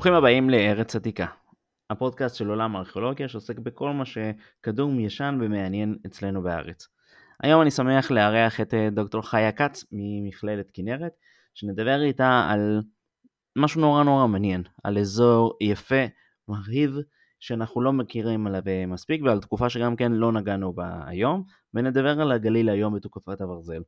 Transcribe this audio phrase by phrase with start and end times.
[0.00, 1.26] ברוכים הבאים לארץ עתיקה,
[1.90, 6.88] הפודקאסט של עולם הארכיאולוגיה שעוסק בכל מה שקדום, ישן ומעניין אצלנו בארץ.
[7.42, 11.12] היום אני שמח לארח את אה, דוקטור חיה כץ ממכללת כנרת,
[11.54, 12.82] שנדבר איתה על
[13.56, 16.04] משהו נורא נורא מעניין, על אזור יפה,
[16.48, 16.96] מרהיב,
[17.40, 21.44] שאנחנו לא מכירים עליו מספיק ועל תקופה שגם כן לא נגענו בה היום,
[21.74, 23.82] ונדבר על הגליל היום בתקופת הברזל.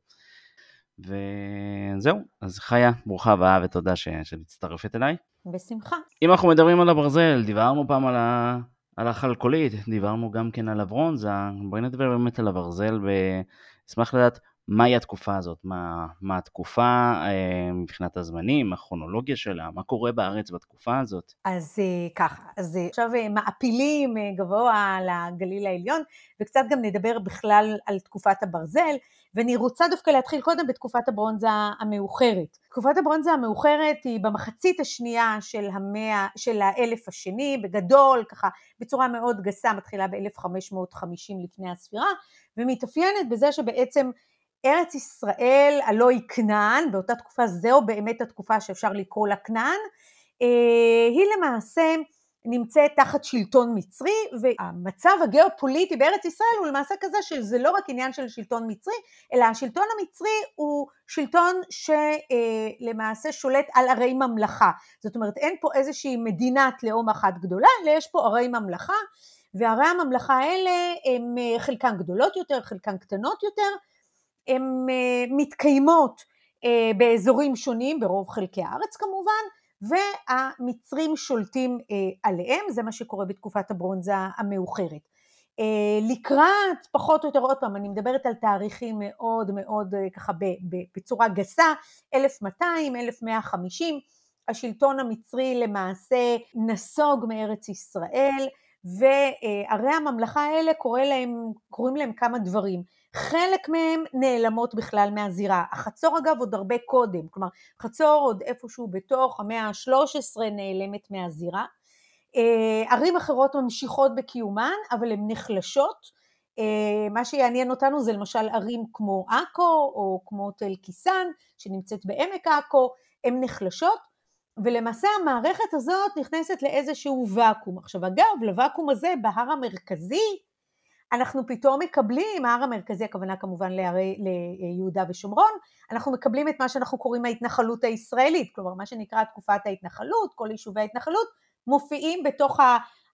[0.99, 5.15] וזהו, אז חיה, ברוכה הבאה ותודה שאת מצטרפת אליי.
[5.45, 5.95] בשמחה.
[6.21, 8.57] אם אנחנו מדברים על הברזל, דיברנו פעם על, ה...
[8.97, 11.29] על החלקולית, דיברנו גם כן על הברונזה,
[11.69, 18.17] בואי נדבר באמת על הברזל ואשמח לדעת מהי התקופה הזאת, מה, מה התקופה אה, מבחינת
[18.17, 21.33] הזמנים, הכרונולוגיה שלה, מה קורה בארץ בתקופה הזאת.
[21.45, 26.01] אז אה, ככה, אז אה, עכשיו מעפילים גבוה לגליל העליון,
[26.41, 28.95] וקצת גם נדבר בכלל על תקופת הברזל,
[29.35, 31.47] ואני רוצה דווקא להתחיל קודם בתקופת הברונזה
[31.79, 32.57] המאוחרת.
[32.69, 39.41] תקופת הברונזה המאוחרת היא במחצית השנייה של המאה, של האלף השני, בגדול, ככה, בצורה מאוד
[39.41, 42.07] גסה, מתחילה ב-1550 לפני הספירה,
[42.57, 44.09] ומתאפיינת בזה שבעצם
[44.65, 49.79] ארץ ישראל הלא היא כנען, באותה תקופה זהו באמת התקופה שאפשר לקרוא לה כנען,
[50.41, 51.95] אה, היא למעשה
[52.45, 58.13] נמצאת תחת שלטון מצרי, והמצב הגיאופוליטי בארץ ישראל הוא למעשה כזה שזה לא רק עניין
[58.13, 58.93] של שלטון מצרי,
[59.33, 64.71] אלא השלטון המצרי הוא שלטון שלמעשה שולט על ערי ממלכה.
[65.03, 68.93] זאת אומרת, אין פה איזושהי מדינת לאום אחת גדולה, אלא יש פה ערי ממלכה,
[69.53, 73.75] וערי הממלכה האלה הן חלקן גדולות יותר, חלקן קטנות יותר,
[74.47, 76.21] הן אה, מתקיימות
[76.65, 79.43] אה, באזורים שונים, ברוב חלקי הארץ כמובן,
[79.81, 85.01] והמצרים שולטים אה, עליהם, זה מה שקורה בתקופת הברונזה המאוחרת.
[86.01, 90.33] לקראת, פחות או יותר, עוד פעם, אני מדברת על תאריכים מאוד מאוד ככה
[90.95, 91.73] בצורה גסה,
[92.13, 93.99] 1200, 1150,
[94.47, 98.47] השלטון המצרי למעשה נסוג מארץ ישראל,
[98.85, 102.83] וערי הממלכה האלה קורא להם, קוראים להם כמה דברים.
[103.15, 105.63] חלק מהם נעלמות בכלל מהזירה.
[105.71, 107.47] החצור אגב עוד הרבה קודם, כלומר
[107.81, 111.65] חצור עוד איפשהו בתוך המאה ה-13 נעלמת מהזירה.
[112.35, 116.23] אה, ערים אחרות ממשיכות בקיומן, אבל הן נחלשות.
[116.59, 122.47] אה, מה שיעניין אותנו זה למשל ערים כמו עכו או כמו תל קיסן שנמצאת בעמק
[122.47, 122.89] עכו,
[123.23, 123.99] הן נחלשות
[124.63, 127.77] ולמעשה המערכת הזאת נכנסת לאיזשהו ואקום.
[127.77, 130.37] עכשיו אגב, לוואקום הזה בהר המרכזי
[131.13, 134.17] אנחנו פתאום מקבלים, ההר המרכזי הכוונה כמובן להרי,
[134.59, 135.51] ליהודה ושומרון,
[135.91, 140.81] אנחנו מקבלים את מה שאנחנו קוראים ההתנחלות הישראלית, כלומר מה שנקרא תקופת ההתנחלות, כל יישובי
[140.81, 141.27] ההתנחלות
[141.67, 142.59] מופיעים בתוך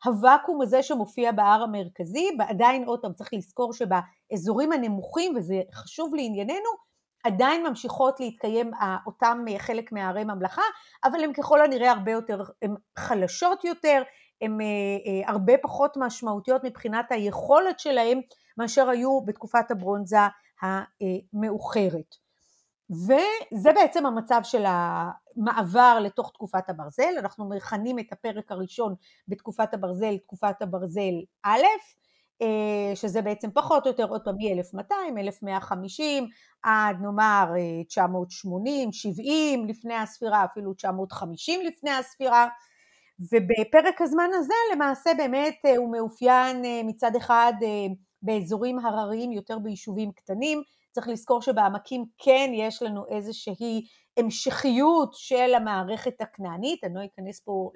[0.06, 6.90] הוואקום הזה שמופיע בהר המרכזי, ועדיין עוד פעם צריך לזכור שבאזורים הנמוכים, וזה חשוב לענייננו,
[7.24, 8.72] עדיין ממשיכות להתקיים
[9.06, 10.62] אותם חלק מהערי ממלכה,
[11.04, 14.04] אבל הן ככל הנראה הרבה יותר, הן חלשות יותר,
[14.42, 18.22] הן אה, אה, הרבה פחות משמעותיות מבחינת היכולת שלהן
[18.58, 20.18] מאשר היו בתקופת הברונזה
[20.62, 22.16] המאוחרת.
[22.90, 28.96] וזה בעצם המצב של המעבר לתוך תקופת הברזל, אנחנו מכנים את הפרק הראשון
[29.28, 31.14] בתקופת הברזל, תקופת הברזל
[31.44, 31.64] א',
[32.42, 36.28] אה, שזה בעצם פחות או יותר עוד פעם מ-1200, 1150
[36.64, 37.52] עד נאמר
[37.88, 42.48] 980, 70 לפני הספירה, אפילו 950 לפני הספירה,
[43.20, 47.68] ובפרק הזמן הזה למעשה באמת אה, הוא מאופיין אה, מצד אחד אה,
[48.22, 53.86] באזורים הרריים יותר ביישובים קטנים, צריך לזכור שבעמקים כן יש לנו איזושהי
[54.18, 57.72] המשכיות של המערכת הכנענית, אני לא אכנס פה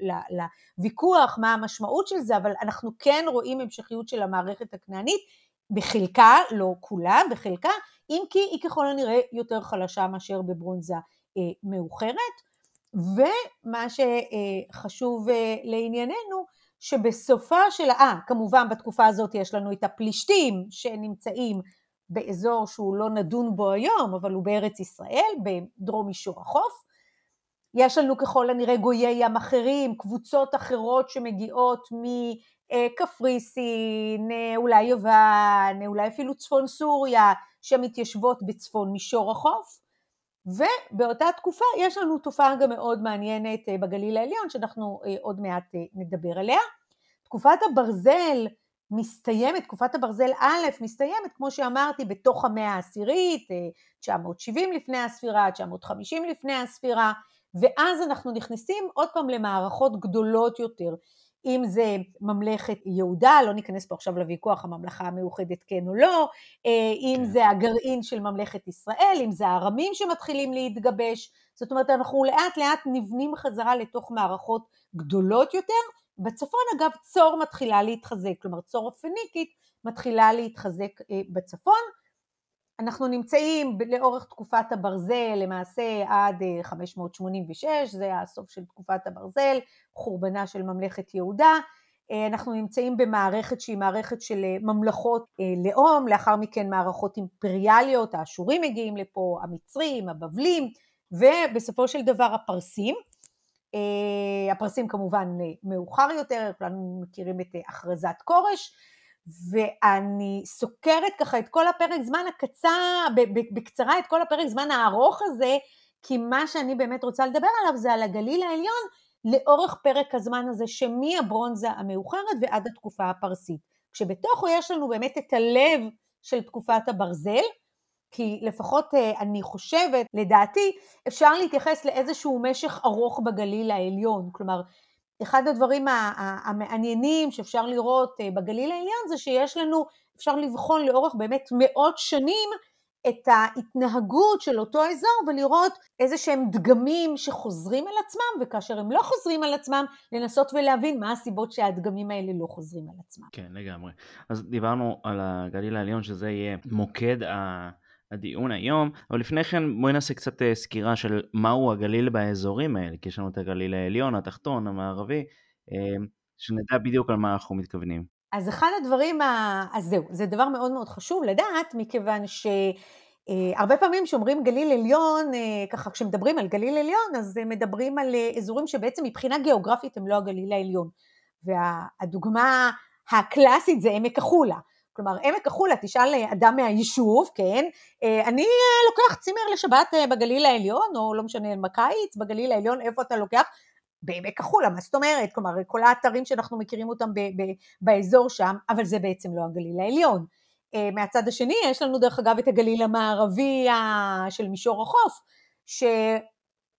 [0.77, 5.21] לוויכוח מה המשמעות של זה, אבל אנחנו כן רואים המשכיות של המערכת הכנענית,
[5.69, 7.69] בחלקה, לא כולה, בחלקה,
[8.09, 10.95] אם כי היא ככל הנראה יותר חלשה מאשר בברונזה
[11.63, 12.52] מאוחרת.
[12.93, 16.45] ומה שחשוב אה, לענייננו,
[16.79, 21.61] שבסופה של, אה, כמובן בתקופה הזאת יש לנו את הפלישתים שנמצאים
[22.09, 26.83] באזור שהוא לא נדון בו היום, אבל הוא בארץ ישראל, בדרום מישור החוף.
[27.73, 31.87] יש לנו ככל הנראה גויי ים אחרים, קבוצות אחרות שמגיעות
[32.71, 39.82] מקפריסין, אולי יוון, אולי אפילו צפון סוריה, שמתיישבות בצפון מישור החוף.
[40.45, 45.75] ובאותה תקופה יש לנו תופעה גם מאוד מעניינת אה, בגליל העליון, שאנחנו אה, עוד מעט
[45.75, 46.59] אה, נדבר עליה.
[47.23, 48.47] תקופת הברזל
[48.91, 53.47] מסתיימת, תקופת הברזל א' מסתיימת, כמו שאמרתי, בתוך המאה העשירית,
[53.99, 57.13] 970 לפני הספירה, 950 לפני הספירה,
[57.61, 60.95] ואז אנחנו נכנסים עוד פעם למערכות גדולות יותר.
[61.45, 66.29] אם זה ממלכת יהודה, לא ניכנס פה עכשיו לוויכוח הממלכה המאוחדת כן או לא,
[66.65, 67.25] אם כן.
[67.25, 72.79] זה הגרעין של ממלכת ישראל, אם זה הארמים שמתחילים להתגבש, זאת אומרת אנחנו לאט לאט
[72.85, 75.73] נבנים חזרה לתוך מערכות גדולות יותר,
[76.17, 79.49] בצפון אגב צור מתחילה להתחזק, כלומר צור הפניקית
[79.83, 80.91] מתחילה להתחזק
[81.29, 81.81] בצפון,
[82.79, 89.57] אנחנו נמצאים לאורך תקופת הברזל, למעשה עד 586, אה, זה הסוף של תקופת הברזל,
[89.95, 91.53] חורבנה של ממלכת יהודה.
[92.11, 95.25] אה, אנחנו נמצאים במערכת שהיא מערכת של אה, ממלכות
[95.65, 100.69] לאום, לאחר מכן מערכות אימפריאליות, האשורים מגיעים לפה, המצרים, הבבלים,
[101.11, 102.95] ובסופו של דבר הפרסים.
[104.51, 105.27] הפרסים כמובן
[105.63, 108.73] מאוחר יותר, כולנו מכירים את הכרזת כורש,
[109.51, 113.07] ואני סוקרת ככה את כל הפרק זמן הקצר,
[113.53, 115.57] בקצרה את כל הפרק זמן הארוך הזה,
[116.03, 118.83] כי מה שאני באמת רוצה לדבר עליו זה על הגליל העליון
[119.25, 123.59] לאורך פרק הזמן הזה שמהברונזה המאוחרת ועד התקופה הפרסית.
[123.93, 125.81] כשבתוכו יש לנו באמת את הלב
[126.21, 127.43] של תקופת הברזל,
[128.11, 130.71] כי לפחות אה, אני חושבת, לדעתי,
[131.07, 134.61] אפשר להתייחס לאיזשהו משך ארוך בגליל העליון, כלומר
[135.21, 135.85] אחד הדברים
[136.45, 139.85] המעניינים שאפשר לראות אה, בגליל העליון זה שיש לנו,
[140.17, 142.49] אפשר לבחון לאורך באמת מאות שנים
[143.09, 148.99] את ההתנהגות של אותו אזור ולראות איזה שהם דגמים שחוזרים על עצמם וכאשר הם לא
[149.03, 153.27] חוזרים על עצמם לנסות ולהבין מה הסיבות שהדגמים האלה לא חוזרים על עצמם.
[153.31, 153.91] כן לגמרי.
[154.29, 157.69] אז דיברנו על הגליל העליון שזה יהיה מוקד ה...
[158.13, 162.97] הדיון היום, אבל לפני כן בואי נעשה קצת אה, סקירה של מהו הגליל באזורים האלה,
[163.01, 165.23] כי יש לנו את הגליל העליון, התחתון, המערבי,
[165.71, 166.05] אה,
[166.37, 168.03] שנדע בדיוק על מה אנחנו מתכוונים.
[168.31, 169.65] אז אחד הדברים, ה...
[169.73, 172.47] אז זהו, זה דבר מאוד מאוד חשוב לדעת, מכיוון ש...
[173.29, 175.31] אה, הרבה פעמים כשאומרים גליל עליון,
[175.71, 180.53] ככה כשמדברים על גליל עליון, אז מדברים על אזורים שבעצם מבחינה גיאוגרפית הם לא הגליל
[180.53, 180.89] העליון.
[181.43, 182.71] והדוגמה
[183.11, 184.57] הקלאסית זה עמק החולה.
[184.93, 187.65] כלומר, עמק החולה, תשאל אדם מהיישוב, כן,
[188.03, 192.81] אה, אני אה, לוקח צימר לשבת אה, בגליל העליון, או לא משנה, בקיץ, בגליל העליון,
[192.81, 193.43] איפה אתה לוקח?
[194.03, 195.33] בעמק החולה, מה זאת אומרת?
[195.33, 199.79] כלומר, כל האתרים שאנחנו מכירים אותם ב- ב- באזור שם, אבל זה בעצם לא הגליל
[199.79, 200.25] העליון.
[200.93, 203.67] מהצד השני, יש לנו דרך אגב את הגליל המערבי
[204.29, 205.19] של מישור החוף,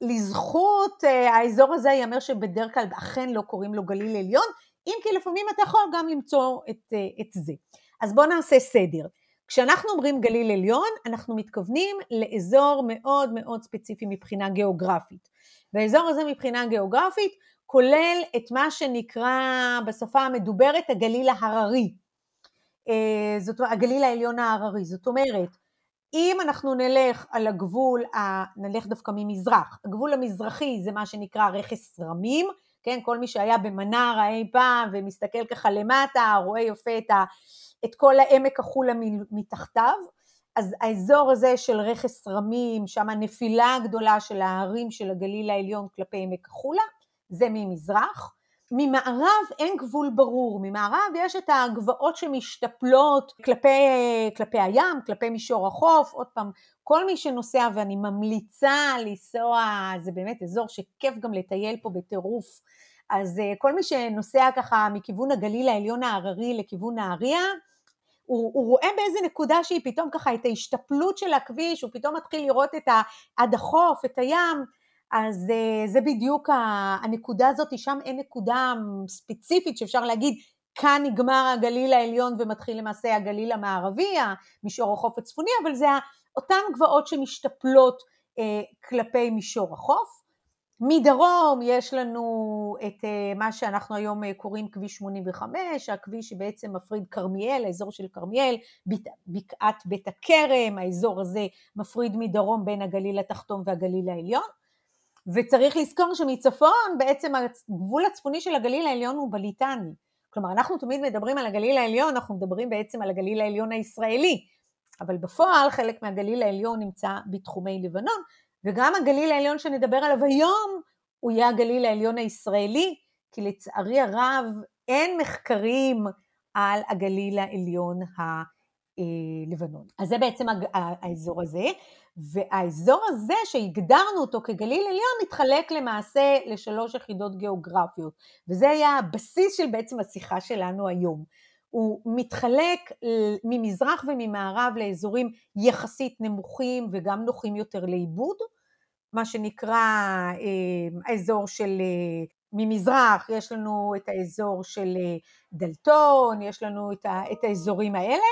[0.02, 4.46] שלזכות האזור הזה ייאמר שבדרך כלל אכן לא קוראים לו גליל עליון,
[4.86, 7.52] אם כי לפעמים אתה יכול גם למצוא את, את זה.
[8.04, 9.06] אז בואו נעשה סדר.
[9.48, 15.28] כשאנחנו אומרים גליל עליון, אנחנו מתכוונים לאזור מאוד מאוד ספציפי מבחינה גיאוגרפית.
[15.74, 17.32] והאזור הזה מבחינה גיאוגרפית
[17.66, 19.40] כולל את מה שנקרא
[19.86, 21.94] בשפה המדוברת הגליל ההררי.
[22.88, 24.84] אה, זאת אומרת, הגליל העליון ההררי.
[24.84, 25.56] זאת אומרת,
[26.14, 28.02] אם אנחנו נלך על הגבול,
[28.56, 32.46] נלך דווקא ממזרח, הגבול המזרחי זה מה שנקרא רכס רמים,
[32.84, 37.24] כן, כל מי שהיה במנרה אי פעם ומסתכל ככה למטה, רואה יפה את ה...
[37.84, 38.92] את כל העמק החולה
[39.30, 39.94] מתחתיו,
[40.56, 46.22] אז האזור הזה של רכס רמים, שם הנפילה הגדולה של ההרים של הגליל העליון כלפי
[46.22, 46.82] עמק החולה,
[47.28, 48.33] זה ממזרח.
[48.76, 53.68] ממערב אין גבול ברור, ממערב יש את הגבעות שמשתפלות כלפי,
[54.36, 56.50] כלפי הים, כלפי מישור החוף, עוד פעם,
[56.82, 59.64] כל מי שנוסע, ואני ממליצה לנסוע,
[59.98, 62.46] זה באמת אזור שכיף גם לטייל פה בטירוף,
[63.10, 67.44] אז אה, כל מי שנוסע ככה מכיוון הגליל העליון ההררי לכיוון נהריה,
[68.26, 72.46] הוא, הוא רואה באיזה נקודה שהיא פתאום ככה, את ההשתפלות של הכביש, הוא פתאום מתחיל
[72.46, 73.02] לראות את ה,
[73.36, 74.64] עד החוף, את הים,
[75.14, 76.48] אז אה, זה בדיוק
[77.02, 78.72] הנקודה הזאת, שם אין נקודה
[79.08, 80.34] ספציפית שאפשר להגיד,
[80.74, 84.14] כאן נגמר הגליל העליון ומתחיל למעשה הגליל המערבי,
[84.64, 85.86] מישור החוף הצפוני, אבל זה
[86.36, 88.02] אותן גבעות שמשתפלות
[88.38, 90.24] אה, כלפי מישור החוף.
[90.80, 97.04] מדרום יש לנו את אה, מה שאנחנו היום אה, קוראים כביש 85, הכביש שבעצם מפריד
[97.10, 98.56] כרמיאל, האזור של כרמיאל,
[99.26, 104.63] בקעת בית הכרם, האזור הזה מפריד מדרום בין הגליל התחתון והגליל העליון.
[105.34, 109.90] וצריך לזכור שמצפון בעצם הגבול הצפוני של הגליל העליון הוא בליטני.
[110.30, 114.46] כלומר, אנחנו תמיד מדברים על הגליל העליון, אנחנו מדברים בעצם על הגליל העליון הישראלי,
[115.00, 118.22] אבל בפועל חלק מהגליל העליון נמצא בתחומי לבנון,
[118.64, 120.80] וגם הגליל העליון שנדבר עליו היום,
[121.20, 122.94] הוא יהיה הגליל העליון הישראלי,
[123.32, 124.44] כי לצערי הרב
[124.88, 126.04] אין מחקרים
[126.54, 127.98] על הגליל העליון
[128.98, 129.86] הלבנון.
[129.98, 131.66] אז זה בעצם האזור הזה,
[132.16, 138.12] והאזור הזה שהגדרנו אותו כגליל עליון מתחלק למעשה לשלוש יחידות גיאוגרפיות,
[138.48, 141.24] וזה היה הבסיס של בעצם השיחה שלנו היום.
[141.70, 142.92] הוא מתחלק
[143.44, 148.36] ממזרח וממערב לאזורים יחסית נמוכים וגם נוחים יותר לעיבוד,
[149.12, 154.96] מה שנקרא אה, האזור של אה, ממזרח יש לנו את האזור של
[155.52, 156.92] דלתון, יש לנו
[157.32, 158.30] את האזורים האלה,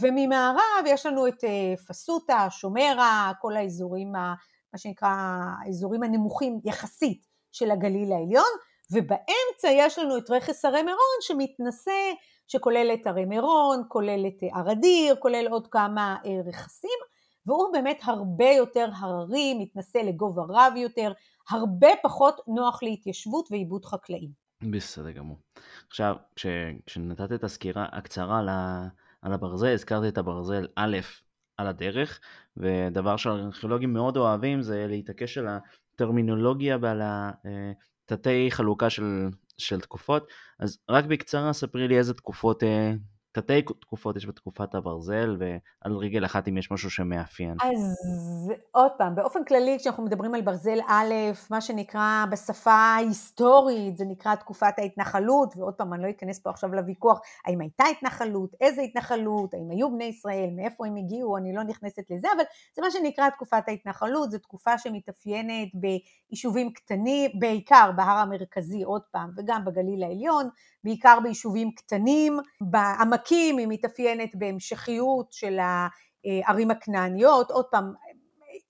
[0.00, 1.44] וממערב יש לנו את
[1.88, 5.08] פסוטה, שומרה, כל האזורים, מה שנקרא,
[5.64, 8.50] האזורים הנמוכים יחסית של הגליל העליון,
[8.92, 12.12] ובאמצע יש לנו את רכס הרי מירון שמתנשא,
[12.48, 16.98] שכולל את הרי מירון, כולל את הר אדיר, כולל עוד כמה רכסים,
[17.46, 21.12] והוא באמת הרבה יותר הררי, מתנשא לגובה רב יותר,
[21.50, 24.30] הרבה פחות נוח להתיישבות ועיבוד חקלאים.
[24.72, 25.36] בסדר גמור.
[25.88, 26.46] עכשיו, כש,
[26.86, 28.42] כשנתת את הסקירה הקצרה
[29.22, 30.98] על הברזל, הזכרתי את הברזל א'
[31.56, 32.20] על הדרך,
[32.56, 35.46] ודבר שהארכיאולוגים מאוד אוהבים זה להתעקש על
[35.94, 40.28] הטרמינולוגיה ועל התתי חלוקה של, של תקופות,
[40.60, 42.62] אז רק בקצרה ספרי לי איזה תקופות
[43.40, 47.56] תתי תקופות יש בתקופת הברזל, ועל רגל אחת אם יש משהו שמאפיין.
[47.60, 51.14] אז עוד פעם, באופן כללי כשאנחנו מדברים על ברזל א',
[51.50, 56.74] מה שנקרא בשפה ההיסטורית, זה נקרא תקופת ההתנחלות, ועוד פעם, אני לא אכנס פה עכשיו
[56.74, 61.62] לוויכוח, האם הייתה התנחלות, איזה התנחלות, האם היו בני ישראל, מאיפה הם הגיעו, אני לא
[61.62, 62.44] נכנסת לזה, אבל
[62.76, 69.30] זה מה שנקרא תקופת ההתנחלות, זו תקופה שמתאפיינת ביישובים קטנים, בעיקר בהר המרכזי, עוד פעם,
[69.36, 70.48] וגם בגליל העליון,
[70.84, 77.92] בעיקר ביישובים קטנים, בעמקים היא מתאפיינת בהמשכיות של הערים הכנעניות, עוד פעם,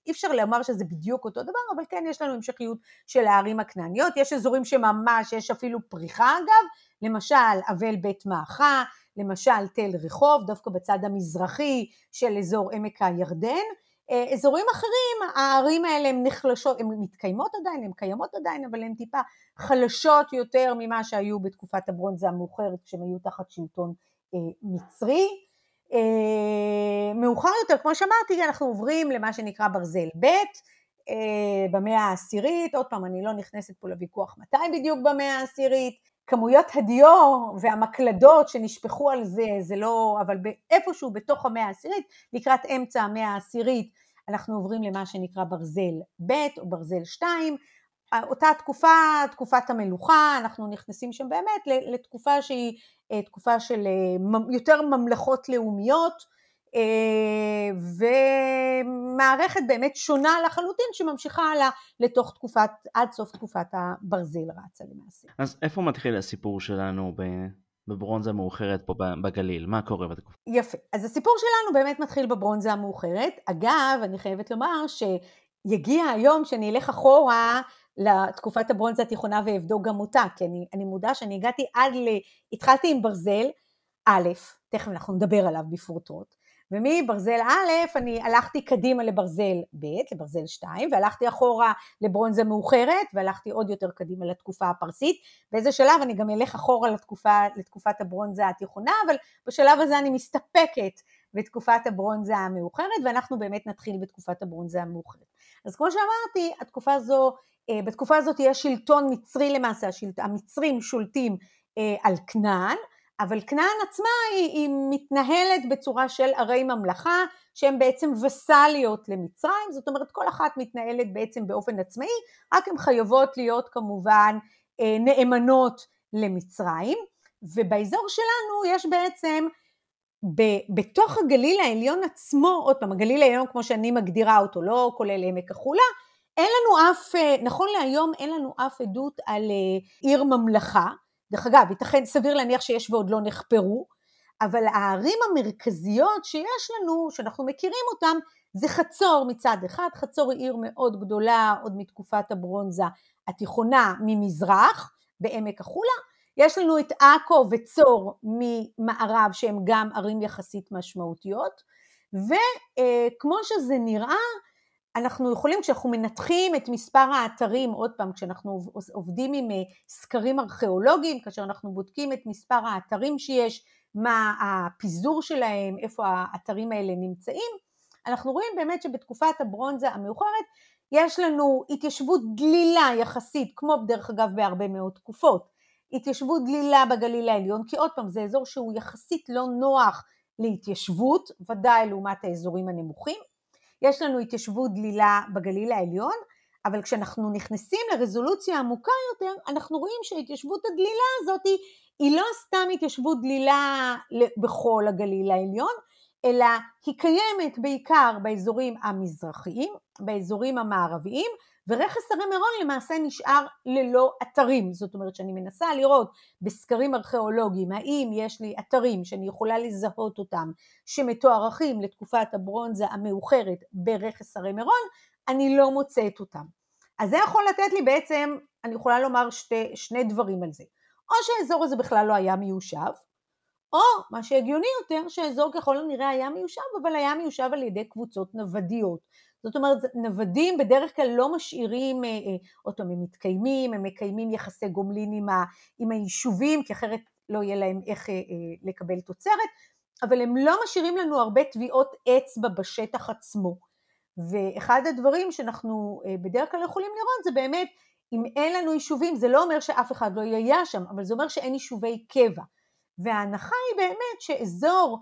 [0.07, 4.13] אי אפשר לומר שזה בדיוק אותו דבר, אבל כן יש לנו המשכיות של הערים הכנעניות,
[4.17, 6.67] יש אזורים שממש יש אפילו פריחה אגב,
[7.01, 7.35] למשל
[7.69, 8.83] אבל בית מאחה,
[9.17, 13.65] למשל תל רחוב, דווקא בצד המזרחי של אזור עמק הירדן,
[14.33, 19.17] אזורים אחרים, הערים האלה הן נחלשות, הן מתקיימות עדיין, הן קיימות עדיין, אבל הן טיפה
[19.57, 23.93] חלשות יותר ממה שהיו בתקופת הברונזה המאוחרת, כשהן היו תחת שלטון
[24.35, 25.27] אה, מצרי.
[25.93, 30.27] אה, מאוחר יותר, כמו שאמרתי, אנחנו עוברים למה שנקרא ברזל ב',
[31.71, 37.07] במאה העשירית, עוד פעם, אני לא נכנסת פה לוויכוח מתי בדיוק במאה העשירית, כמויות הדיו
[37.61, 40.37] והמקלדות שנשפכו על זה, זה לא, אבל
[40.71, 43.93] איפשהו בתוך המאה העשירית, לקראת אמצע המאה העשירית,
[44.29, 47.57] אנחנו עוברים למה שנקרא ברזל ב' או ברזל 2,
[48.29, 48.87] אותה תקופה,
[49.31, 52.79] תקופת המלוכה, אנחנו נכנסים שם באמת לתקופה שהיא
[53.11, 56.38] אה, תקופה של אה, יותר ממלכות לאומיות,
[57.97, 65.27] ומערכת באמת שונה לחלוטין שממשיכה הלאה לתוך תקופת, עד סוף תקופת הברזל רצה למעשה.
[65.37, 67.15] אז איפה מתחיל הסיפור שלנו
[67.87, 69.65] בברונזה המאוחרת פה בגליל?
[69.65, 70.37] מה קורה בתקופה?
[70.47, 70.77] יפה.
[70.93, 73.33] אז הסיפור שלנו באמת מתחיל בברונזה המאוחרת.
[73.45, 77.61] אגב, אני חייבת לומר שיגיע היום שאני אלך אחורה
[77.97, 82.07] לתקופת הברונזה התיכונה ואבדוק גם אותה, כי אני, אני מודה שאני הגעתי עד ל...
[82.53, 83.45] התחלתי עם ברזל
[84.05, 84.29] א',
[84.69, 86.35] תכף אנחנו נדבר עליו בפרוטרוט,
[86.71, 93.69] ומברזל א', אני הלכתי קדימה לברזל ב', לברזל 2, והלכתי אחורה לברונזה מאוחרת, והלכתי עוד
[93.69, 95.15] יותר קדימה לתקופה הפרסית.
[95.51, 99.15] באיזה שלב אני גם אלך אחורה לתקופה, לתקופת הברונזה התיכונה, אבל
[99.47, 100.93] בשלב הזה אני מסתפקת
[101.33, 105.29] בתקופת הברונזה המאוחרת, ואנחנו באמת נתחיל בתקופת הברונזה המאוחרת.
[105.65, 107.33] אז כמו שאמרתי, התקופה הזו,
[107.69, 111.37] אה, בתקופה הזאת יש שלטון מצרי למעשה, המצרים שולטים
[111.77, 112.77] אה, על כנען,
[113.19, 117.23] אבל כנען עצמה היא, היא מתנהלת בצורה של ערי ממלכה
[117.53, 122.07] שהן בעצם וסליות למצרים, זאת אומרת כל אחת מתנהלת בעצם באופן עצמאי,
[122.53, 124.37] רק הן חייבות להיות כמובן
[124.81, 125.81] אה, נאמנות
[126.13, 126.97] למצרים,
[127.55, 129.47] ובאזור שלנו יש בעצם
[130.75, 135.51] בתוך הגליל העליון עצמו, עוד פעם, הגליל העליון כמו שאני מגדירה אותו, לא כולל עמק
[135.51, 135.81] החולה,
[136.37, 140.87] אין לנו אף, אה, נכון להיום אין לנו אף עדות על אה, עיר ממלכה,
[141.31, 143.87] דרך אגב, ייתכן, סביר להניח שיש ועוד לא נחפרו,
[144.41, 148.17] אבל הערים המרכזיות שיש לנו, שאנחנו מכירים אותן,
[148.53, 152.83] זה חצור מצד אחד, חצור היא עיר מאוד גדולה עוד מתקופת הברונזה
[153.27, 155.91] התיכונה ממזרח, בעמק החולה,
[156.37, 161.61] יש לנו את עכו וצור ממערב שהם גם ערים יחסית משמעותיות,
[162.13, 164.15] וכמו שזה נראה,
[164.95, 168.59] אנחנו יכולים, כשאנחנו מנתחים את מספר האתרים, עוד פעם, כשאנחנו
[168.93, 169.55] עובדים עם אה,
[169.87, 173.65] סקרים ארכיאולוגיים, כאשר אנחנו בודקים את מספר האתרים שיש,
[173.95, 177.51] מה הפיזור שלהם, איפה האתרים האלה נמצאים,
[178.07, 180.45] אנחנו רואים באמת שבתקופת הברונזה המאוחרת
[180.91, 185.49] יש לנו התיישבות דלילה יחסית, כמו דרך אגב בהרבה מאוד תקופות,
[185.93, 190.03] התיישבות דלילה בגליל העליון, כי עוד פעם זה אזור שהוא יחסית לא נוח
[190.39, 193.19] להתיישבות, ודאי לעומת האזורים הנמוכים,
[193.81, 196.13] יש לנו התיישבות דלילה בגליל העליון,
[196.65, 201.41] אבל כשאנחנו נכנסים לרזולוציה עמוקה יותר, אנחנו רואים שההתיישבות הדלילה הזאת
[201.99, 203.95] היא לא סתם התיישבות דלילה
[204.37, 205.73] בכל הגליל העליון,
[206.25, 206.45] אלא
[206.85, 211.31] היא קיימת בעיקר באזורים המזרחיים, באזורים המערביים,
[211.69, 216.11] ורכס הרי מירון למעשה נשאר ללא אתרים, זאת אומרת שאני מנסה לראות
[216.41, 220.51] בסקרים ארכיאולוגיים האם יש לי אתרים שאני יכולה לזהות אותם
[220.85, 224.81] שמתוארכים לתקופת הברונזה המאוחרת ברכס הרי מירון,
[225.27, 226.45] אני לא מוצאת אותם.
[226.99, 230.63] אז זה יכול לתת לי בעצם, אני יכולה לומר שתי, שני דברים על זה.
[231.11, 232.91] או שהאזור הזה בכלל לא היה מיושב,
[233.73, 233.79] או
[234.11, 238.99] מה שהגיוני יותר, שהאזור ככל הנראה היה מיושב, אבל היה מיושב על ידי קבוצות נוודיות.
[239.43, 242.15] זאת אומרת, נוודים בדרך כלל לא משאירים, אה, אה,
[242.63, 245.43] עוד פעם, הם מתקיימים, הם מקיימים יחסי גומלין עם, ה,
[245.79, 248.15] עם היישובים, כי אחרת לא יהיה להם איך אה,
[248.63, 249.49] לקבל תוצרת,
[250.03, 253.57] אבל הם לא משאירים לנו הרבה טביעות אצבע בשטח עצמו.
[254.31, 257.69] ואחד הדברים שאנחנו בדרך כלל יכולים לראות זה באמת,
[258.13, 261.27] אם אין לנו יישובים, זה לא אומר שאף אחד לא יהיה שם, אבל זה אומר
[261.27, 262.43] שאין יישובי קבע.
[262.97, 264.99] וההנחה היא באמת שאזור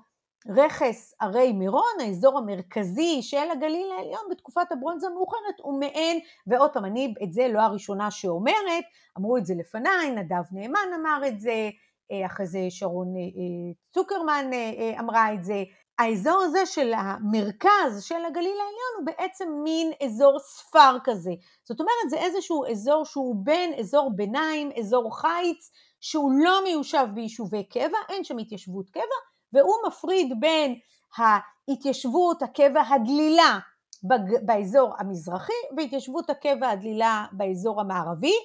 [0.55, 6.85] רכס הרי מירון, האזור המרכזי של הגליל העליון בתקופת הברונזה המאוחרת, הוא מעין, ועוד פעם,
[6.85, 8.83] אני את זה לא הראשונה שאומרת,
[9.17, 11.69] אמרו את זה לפניי, נדב נאמן אמר את זה,
[12.11, 14.49] אה, אחרי זה שרון אה, אה, צוקרמן
[14.99, 15.63] אמרה את זה,
[15.99, 21.31] האזור הזה של המרכז של הגליל העליון הוא בעצם מין אזור ספר כזה.
[21.63, 27.63] זאת אומרת, זה איזשהו אזור שהוא בין אזור ביניים, אזור חיץ, שהוא לא מיושב ביישובי
[27.63, 29.17] קבע, אין שם התיישבות קבע,
[29.53, 30.75] והוא מפריד בין
[31.17, 33.59] ההתיישבות הקבע הדלילה
[34.45, 38.35] באזור המזרחי והתיישבות הקבע הדלילה באזור המערבי,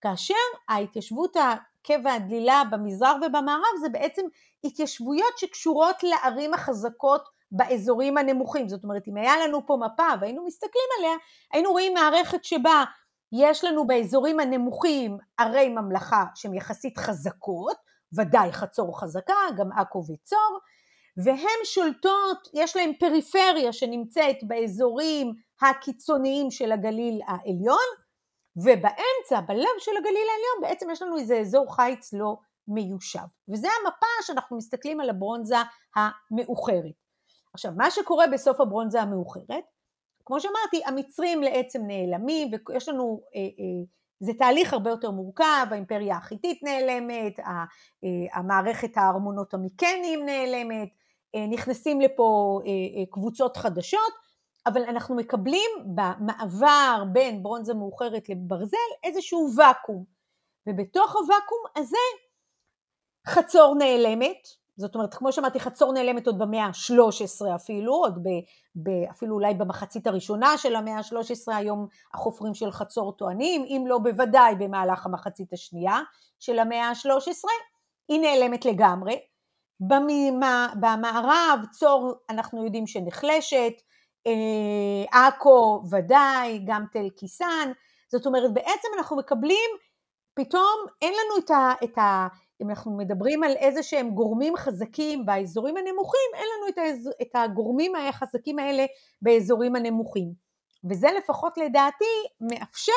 [0.00, 0.34] כאשר
[0.68, 4.22] ההתיישבות הקבע הדלילה במזרח ובמערב זה בעצם
[4.64, 8.68] התיישבויות שקשורות לערים החזקות באזורים הנמוכים.
[8.68, 11.16] זאת אומרת, אם היה לנו פה מפה והיינו מסתכלים עליה,
[11.52, 12.84] היינו רואים מערכת שבה
[13.32, 17.76] יש לנו באזורים הנמוכים ערי ממלכה שהן יחסית חזקות,
[18.16, 20.58] ודאי חצור חזקה, גם עכו וצור,
[21.24, 27.88] והן שולטות, יש להן פריפריה שנמצאת באזורים הקיצוניים של הגליל העליון,
[28.56, 32.36] ובאמצע, בלב של הגליל העליון, בעצם יש לנו איזה אזור חיץ לא
[32.68, 33.28] מיושב.
[33.48, 35.56] וזה המפה שאנחנו מסתכלים על הברונזה
[35.96, 36.94] המאוחרת.
[37.54, 39.64] עכשיו, מה שקורה בסוף הברונזה המאוחרת,
[40.24, 43.84] כמו שאמרתי, המצרים לעצם נעלמים, ויש לנו, אה, אה,
[44.20, 47.64] זה תהליך הרבה יותר מורכב, האימפריה החיתית נעלמת, אה,
[48.32, 50.88] המערכת הארמונות המיקנים נעלמת,
[51.50, 52.60] נכנסים לפה
[53.10, 54.12] קבוצות חדשות,
[54.66, 60.04] אבל אנחנו מקבלים במעבר בין ברונזה מאוחרת לברזל איזשהו ואקום,
[60.66, 61.96] ובתוך הוואקום הזה
[63.26, 68.28] חצור נעלמת, זאת אומרת, כמו שאמרתי, חצור נעלמת עוד במאה ה-13 אפילו, עוד ב,
[68.76, 73.98] ב, אפילו אולי במחצית הראשונה של המאה ה-13, היום החופרים של חצור טוענים, אם לא
[73.98, 75.98] בוודאי במהלך המחצית השנייה
[76.40, 77.44] של המאה ה-13,
[78.08, 79.20] היא נעלמת לגמרי.
[79.80, 83.72] במה, במערב צור אנחנו יודעים שנחלשת,
[84.26, 87.72] אה, עכו ודאי, גם תל קיסן,
[88.12, 89.70] זאת אומרת בעצם אנחנו מקבלים,
[90.34, 91.72] פתאום אין לנו את ה...
[91.84, 92.26] את ה
[92.62, 97.30] אם אנחנו מדברים על איזה שהם גורמים חזקים באזורים הנמוכים, אין לנו את, האזור, את
[97.34, 98.86] הגורמים החזקים האלה
[99.22, 100.32] באזורים הנמוכים.
[100.84, 102.04] וזה לפחות לדעתי
[102.40, 102.92] מאפשר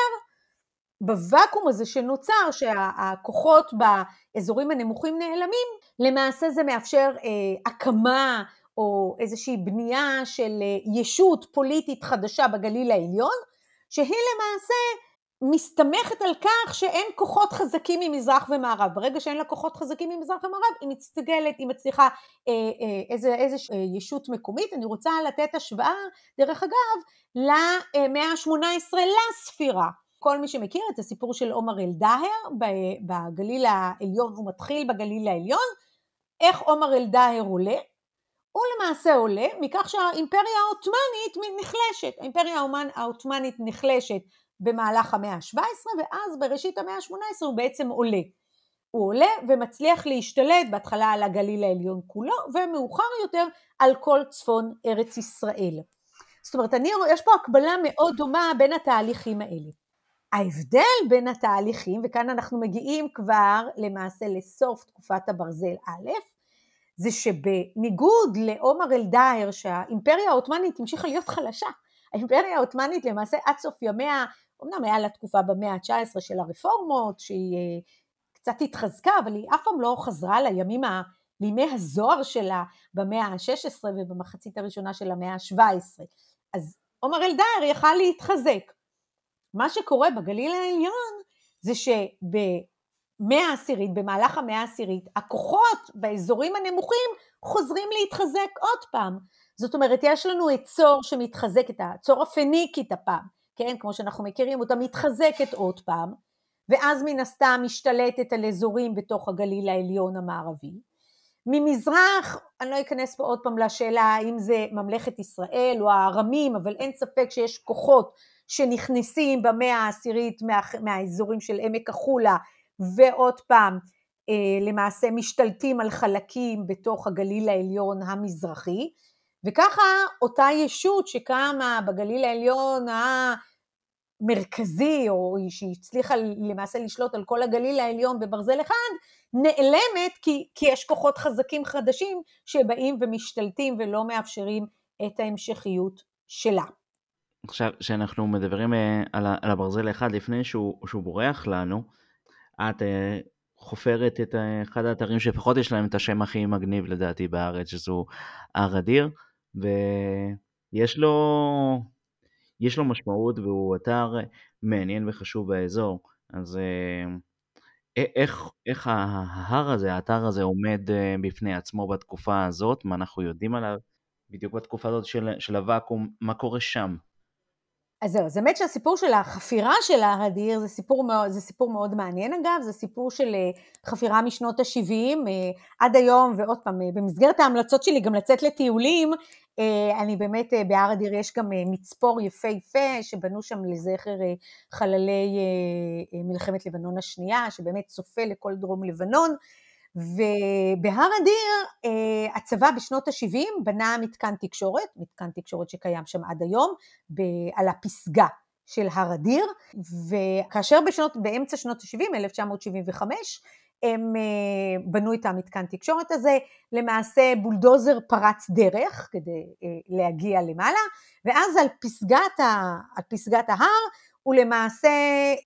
[1.01, 5.67] בוואקום הזה שנוצר, שהכוחות באזורים הנמוכים נעלמים,
[5.99, 7.29] למעשה זה מאפשר אה,
[7.71, 8.43] הקמה
[8.77, 13.37] או איזושהי בנייה של אה, ישות פוליטית חדשה בגליל העליון,
[13.89, 14.73] שהיא למעשה
[15.41, 18.91] מסתמכת על כך שאין כוחות חזקים ממזרח ומערב.
[18.93, 22.07] ברגע שאין לה כוחות חזקים ממזרח ומערב, היא מסתגלת, היא מצליחה
[22.47, 24.73] אה, אה, איזה, איזה אה, ישות מקומית.
[24.73, 25.95] אני רוצה לתת השוואה,
[26.39, 27.03] דרך אגב,
[27.35, 29.89] למאה ה-18 לספירה.
[30.19, 32.49] כל מי שמכיר את הסיפור של עומר אל-דאהר
[33.05, 35.67] בגליל העליון, הוא מתחיל בגליל העליון,
[36.41, 37.77] איך עומר אל-דאהר עולה?
[38.51, 42.13] הוא למעשה עולה מכך שהאימפריה העות'מאנית נחלשת.
[42.19, 42.61] האימפריה
[42.95, 44.21] העות'מאנית נחלשת
[44.61, 45.59] במהלך המאה ה-17,
[45.97, 48.21] ואז בראשית המאה ה-18 הוא בעצם עולה.
[48.91, 53.47] הוא עולה ומצליח להשתלט בהתחלה על הגליל העליון כולו, ומאוחר יותר
[53.79, 55.79] על כל צפון ארץ ישראל.
[56.43, 59.69] זאת אומרת, אני, יש פה הקבלה מאוד דומה בין התהליכים האלה.
[60.33, 66.09] ההבדל בין התהליכים, וכאן אנחנו מגיעים כבר למעשה לסוף תקופת הברזל א',
[66.95, 71.67] זה שבניגוד לעומר אל-דאהר, שהאימפריה העות'מאנית המשיכה להיות חלשה,
[72.13, 74.25] האימפריה העות'מאנית למעשה עד סוף ימיה
[74.63, 77.79] אמנם היה לה תקופה במאה ה-19 של הרפורמות, שהיא אה,
[78.33, 81.01] קצת התחזקה, אבל היא אף פעם לא חזרה לימים, ה...
[81.41, 86.03] לימי הזוהר שלה במאה ה-16 ובמחצית הראשונה של המאה ה-17.
[86.53, 88.71] אז עומר אלדאר יכל להתחזק.
[89.53, 91.13] מה שקורה בגליל העליון
[91.61, 97.09] זה שבמאה העשירית, במהלך המאה העשירית, הכוחות באזורים הנמוכים
[97.45, 99.19] חוזרים להתחזק עוד פעם.
[99.57, 104.59] זאת אומרת, יש לנו את צור שמתחזק, את הצור הפניקית הפעם, כן, כמו שאנחנו מכירים
[104.59, 106.13] אותה, מתחזקת עוד פעם,
[106.69, 110.71] ואז מן הסתם משתלטת על אזורים בתוך הגליל העליון המערבי.
[111.45, 116.75] ממזרח, אני לא אכנס פה עוד פעם לשאלה האם זה ממלכת ישראל או הארמים, אבל
[116.75, 118.15] אין ספק שיש כוחות
[118.47, 122.37] שנכנסים במאה העשירית מה, מהאזורים של עמק החולה,
[122.95, 123.79] ועוד פעם,
[124.29, 128.89] אה, למעשה משתלטים על חלקים בתוך הגליל העליון המזרחי,
[129.45, 129.81] וככה
[130.21, 132.85] אותה ישות שקמה בגליל העליון
[134.21, 136.15] המרכזי, או שהצליחה
[136.49, 138.91] למעשה לשלוט על כל הגליל העליון בברזל אחד,
[139.33, 144.65] נעלמת כי, כי יש כוחות חזקים חדשים שבאים ומשתלטים ולא מאפשרים
[145.05, 146.63] את ההמשכיות שלה.
[147.47, 151.83] עכשיו, כשאנחנו מדברים אה, על הברזל אחד לפני שהוא, שהוא בורח לנו,
[152.61, 153.19] את אה,
[153.57, 158.05] חופרת את אחד האתרים שלפחות יש להם את השם הכי מגניב לדעתי בארץ, שזו
[158.55, 159.09] הר אדיר,
[159.55, 161.83] ויש לו,
[162.59, 164.13] יש לו משמעות והוא אתר
[164.63, 166.03] מעניין וחשוב באזור.
[166.33, 167.05] אז אה,
[168.15, 173.55] איך, איך ההר הזה, האתר הזה עומד אה, בפני עצמו בתקופה הזאת, מה אנחנו יודעים
[173.55, 173.77] עליו
[174.29, 176.95] בדיוק בתקופה הזאת של, של הוואקום, מה קורה שם?
[178.01, 181.69] אז זהו, אז האמת שהסיפור של החפירה של ההר אדיר זה סיפור מאוד, זה סיפור
[181.69, 183.49] מאוד מעניין אגב, זה סיפור של אה,
[183.85, 185.29] חפירה משנות ה-70
[185.79, 189.11] עד היום, ועוד פעם, במסגרת ההמלצות שלי גם לצאת לטיולים,
[189.99, 194.15] אני באמת, בהר אדיר יש גם מצפור יפהפה, שבנו שם לזכר
[194.71, 195.37] חללי
[196.13, 199.35] מלחמת לבנון השנייה, שבאמת צופה לכל דרום לבנון,
[199.95, 201.91] ובהר אדיר
[202.35, 206.73] הצבא בשנות ה-70 בנה מתקן תקשורת, מתקן תקשורת שקיים שם עד היום,
[207.55, 208.27] על הפסגה
[208.65, 209.45] של הר אדיר,
[210.09, 213.41] וכאשר בשנות, באמצע שנות ה-70, 1975,
[213.83, 214.21] הם אה,
[214.85, 216.37] בנו את המתקן תקשורת הזה,
[216.71, 220.79] למעשה בולדוזר פרץ דרך כדי אה, להגיע למעלה,
[221.25, 223.81] ואז על פסגת, ה, על פסגת ההר
[224.23, 224.89] הוא למעשה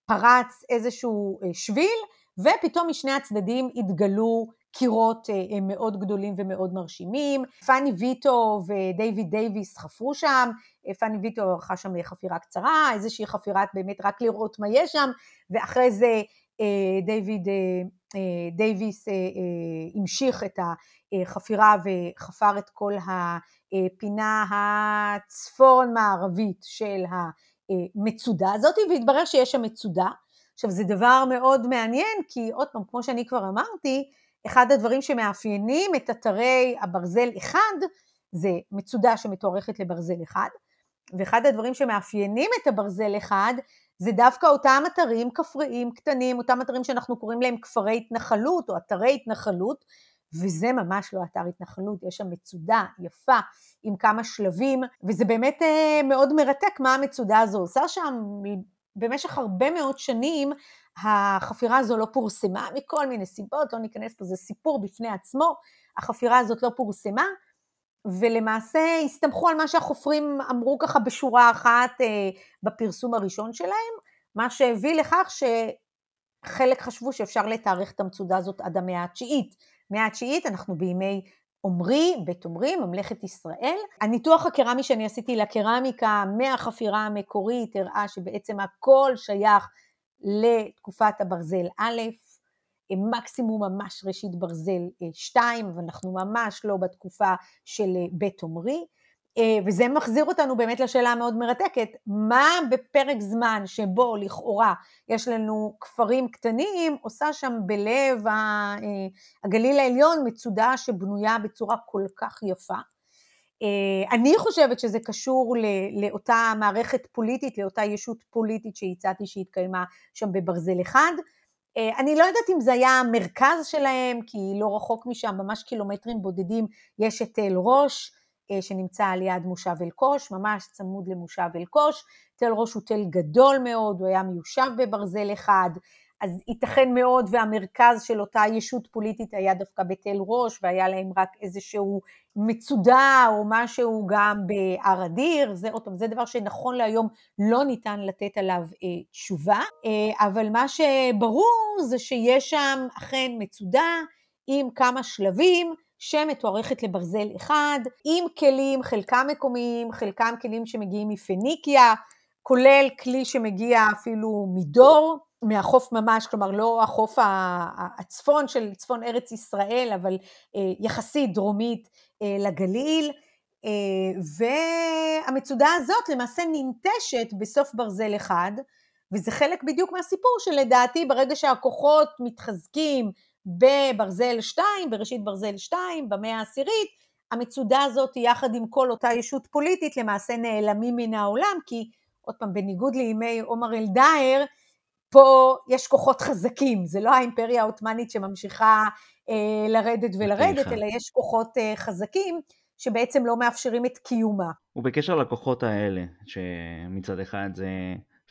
[0.06, 2.00] פרץ איזשהו אה, שביל,
[2.40, 5.28] ופתאום משני הצדדים התגלו קירות
[5.62, 7.44] מאוד גדולים ומאוד מרשימים.
[7.66, 10.50] פאני ויטו ודייוויד דייוויס חפרו שם,
[11.00, 15.10] פאני ויטו ערכה שם חפירה קצרה, איזושהי חפירת באמת רק לראות מה יש שם,
[15.50, 16.22] ואחרי זה
[17.06, 17.48] דיוויד
[18.56, 19.06] דייוויס
[19.96, 20.60] המשיך את
[21.22, 30.08] החפירה וחפר את כל הפינה הצפון מערבית של המצודה הזאת, והתברר שיש שם מצודה.
[30.56, 34.12] עכשיו זה דבר מאוד מעניין, כי עוד פעם, כמו שאני כבר אמרתי,
[34.48, 37.76] אחד הדברים שמאפיינים את אתרי הברזל אחד,
[38.32, 40.50] זה מצודה שמתוארכת לברזל אחד,
[41.20, 43.54] ואחד הדברים שמאפיינים את הברזל אחד,
[43.98, 49.16] זה דווקא אותם אתרים כפריים קטנים, אותם אתרים שאנחנו קוראים להם כפרי התנחלות או אתרי
[49.16, 49.86] התנחלות,
[50.44, 53.40] וזה ממש לא אתר התנחלות, יש שם מצודה יפה
[53.84, 58.24] עם כמה שלבים, וזה באמת אה, מאוד מרתק מה המצודה הזו עושה שם.
[58.96, 60.52] במשך הרבה מאוד שנים
[61.04, 65.56] החפירה הזו לא פורסמה מכל מיני סיבות, לא ניכנס פה, זה סיפור בפני עצמו,
[65.98, 67.26] החפירה הזאת לא פורסמה,
[68.06, 72.30] ולמעשה הסתמכו על מה שהחופרים אמרו ככה בשורה אחת אה,
[72.64, 73.94] בפרסום הראשון שלהם,
[74.36, 75.38] מה שהביא לכך
[76.46, 79.56] שחלק חשבו שאפשר לתארך את המצודה הזאת עד המאה התשיעית.
[79.92, 81.22] מאה התשיעית אנחנו בימי
[81.66, 83.78] עומרי, בית עומרי, ממלכת ישראל.
[84.02, 89.68] הניתוח הקרמי שאני עשיתי לקרמיקה מהחפירה המקורית הראה שבעצם הכל שייך
[90.24, 92.02] לתקופת הברזל א',
[92.92, 94.82] מקסימום ממש ראשית ברזל
[95.14, 97.34] 2, אבל אנחנו ממש לא בתקופה
[97.66, 98.86] של בית עומרי.
[99.66, 104.74] וזה מחזיר אותנו באמת לשאלה המאוד מרתקת, מה בפרק זמן שבו לכאורה
[105.10, 108.24] יש לנו כפרים קטנים, עושה שם בלב
[109.44, 112.78] הגליל העליון מצודה שבנויה בצורה כל כך יפה.
[114.12, 115.56] אני חושבת שזה קשור
[116.02, 121.14] לאותה מערכת פוליטית, לאותה ישות פוליטית שהצעתי שהתקיימה שם בברזל אחד,
[121.78, 126.22] אה, אני לא יודעת אם זה היה המרכז שלהם, כי לא רחוק משם, ממש קילומטרים
[126.22, 126.68] בודדים,
[127.00, 128.25] יש את תל ראש, אה,
[128.62, 132.04] שנמצא על יד מושב אלקוש, ממש צמוד למושב אלקוש.
[132.36, 135.70] תל ראש הוא תל גדול מאוד, הוא היה מיושב בברזל אחד,
[136.22, 141.30] אז ייתכן מאוד והמרכז של אותה ישות פוליטית היה דווקא בתל ראש, והיה להם רק
[141.42, 142.02] איזשהו
[142.36, 147.08] מצודה או משהו גם בהר אדיר, זה, זה דבר שנכון להיום
[147.40, 154.00] לא ניתן לתת עליו אה, תשובה, אה, אבל מה שברור זה שיש שם אכן מצודה
[154.48, 161.94] עם כמה שלבים, שמתוארכת לברזל אחד, עם כלים, חלקם מקומיים, חלקם כלים שמגיעים מפניקיה,
[162.44, 167.16] כולל כלי שמגיע אפילו מדור, מהחוף ממש, כלומר לא החוף
[168.00, 170.18] הצפון של צפון ארץ ישראל, אבל
[170.56, 171.90] אה, יחסית דרומית
[172.22, 173.12] אה, לגליל.
[174.38, 178.52] והמצודה הזאת למעשה ננטשת בסוף ברזל אחד,
[179.12, 183.12] וזה חלק בדיוק מהסיפור שלדעתי ברגע שהכוחות מתחזקים
[183.46, 186.90] בברזל 2, בראשית ברזל 2, במאה העשירית,
[187.32, 191.90] המצודה הזאת יחד עם כל אותה ישות פוליטית למעשה נעלמים מן העולם, כי
[192.22, 194.46] עוד פעם, בניגוד לימי עומר אלדאייר,
[195.10, 198.84] פה יש כוחות חזקים, זה לא האימפריה העות'מאנית שממשיכה
[199.30, 202.40] אה, לרדת ולרדת, אלא יש כוחות אה, חזקים
[202.78, 204.52] שבעצם לא מאפשרים את קיומה.
[204.76, 207.68] ובקשר לכוחות האלה, שמצד אחד זה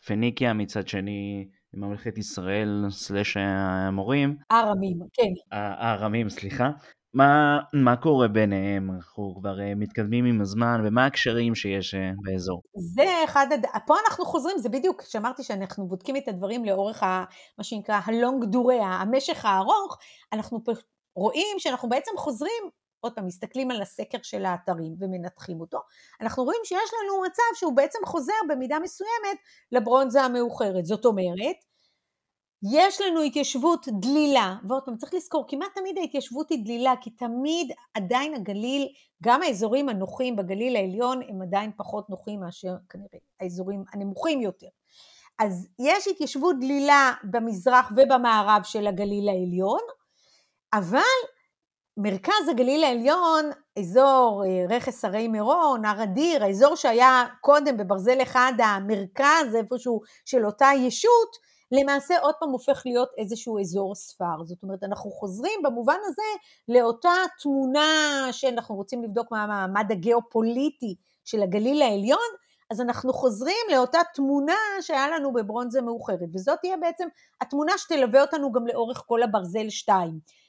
[0.07, 4.37] פניקיה, מצד שני ממלכת ישראל סלאש המורים.
[4.51, 5.57] הארמים, כן.
[5.57, 6.71] הארמים, סליחה.
[7.15, 8.91] מה, מה קורה ביניהם?
[8.91, 12.63] אנחנו כבר uh, מתקדמים עם הזמן, ומה הקשרים שיש באזור?
[12.75, 13.67] זה אחד, הד...
[13.87, 17.25] פה אנחנו חוזרים, זה בדיוק, כשאמרתי שאנחנו בודקים את הדברים לאורך ה,
[17.59, 19.99] מה שנקרא הלונג דוריה, המשך הארוך,
[20.33, 20.61] אנחנו
[21.17, 22.63] רואים שאנחנו בעצם חוזרים,
[23.05, 25.79] עוד פעם, מסתכלים על הסקר של האתרים ומנתחים אותו,
[26.21, 29.39] אנחנו רואים שיש לנו מצב שהוא בעצם חוזר במידה מסוימת
[29.73, 30.87] לברונזה המאוחרת.
[30.87, 31.57] זאת אומרת,
[32.73, 37.73] יש לנו התיישבות דלילה, ועוד פעם צריך לזכור, כמעט תמיד ההתיישבות היא דלילה, כי תמיד
[37.95, 38.89] עדיין הגליל,
[39.23, 44.69] גם האזורים הנוחים בגליל העליון הם עדיין פחות נוחים מאשר כנראה האזורים הנמוכים יותר.
[45.39, 49.81] אז יש התיישבות דלילה במזרח ובמערב של הגליל העליון,
[50.73, 51.01] אבל
[51.97, 58.53] מרכז הגליל העליון, אזור אה, רכס הרי מירון, הר אדיר, האזור שהיה קודם בברזל אחד
[58.59, 61.37] המרכז איפשהו של אותה ישות,
[61.73, 64.45] למעשה עוד פעם הופך להיות איזשהו אזור ספר.
[64.45, 66.23] זאת אומרת, אנחנו חוזרים במובן הזה
[66.69, 72.19] לאותה תמונה שאנחנו רוצים לבדוק מה המעמד הגיאופוליטי של הגליל העליון,
[72.71, 77.09] אז אנחנו חוזרים לאותה תמונה שהיה לנו בברונזה מאוחרת, וזאת תהיה בעצם
[77.41, 80.44] התמונה שתלווה אותנו גם לאורך כל הברזל 2.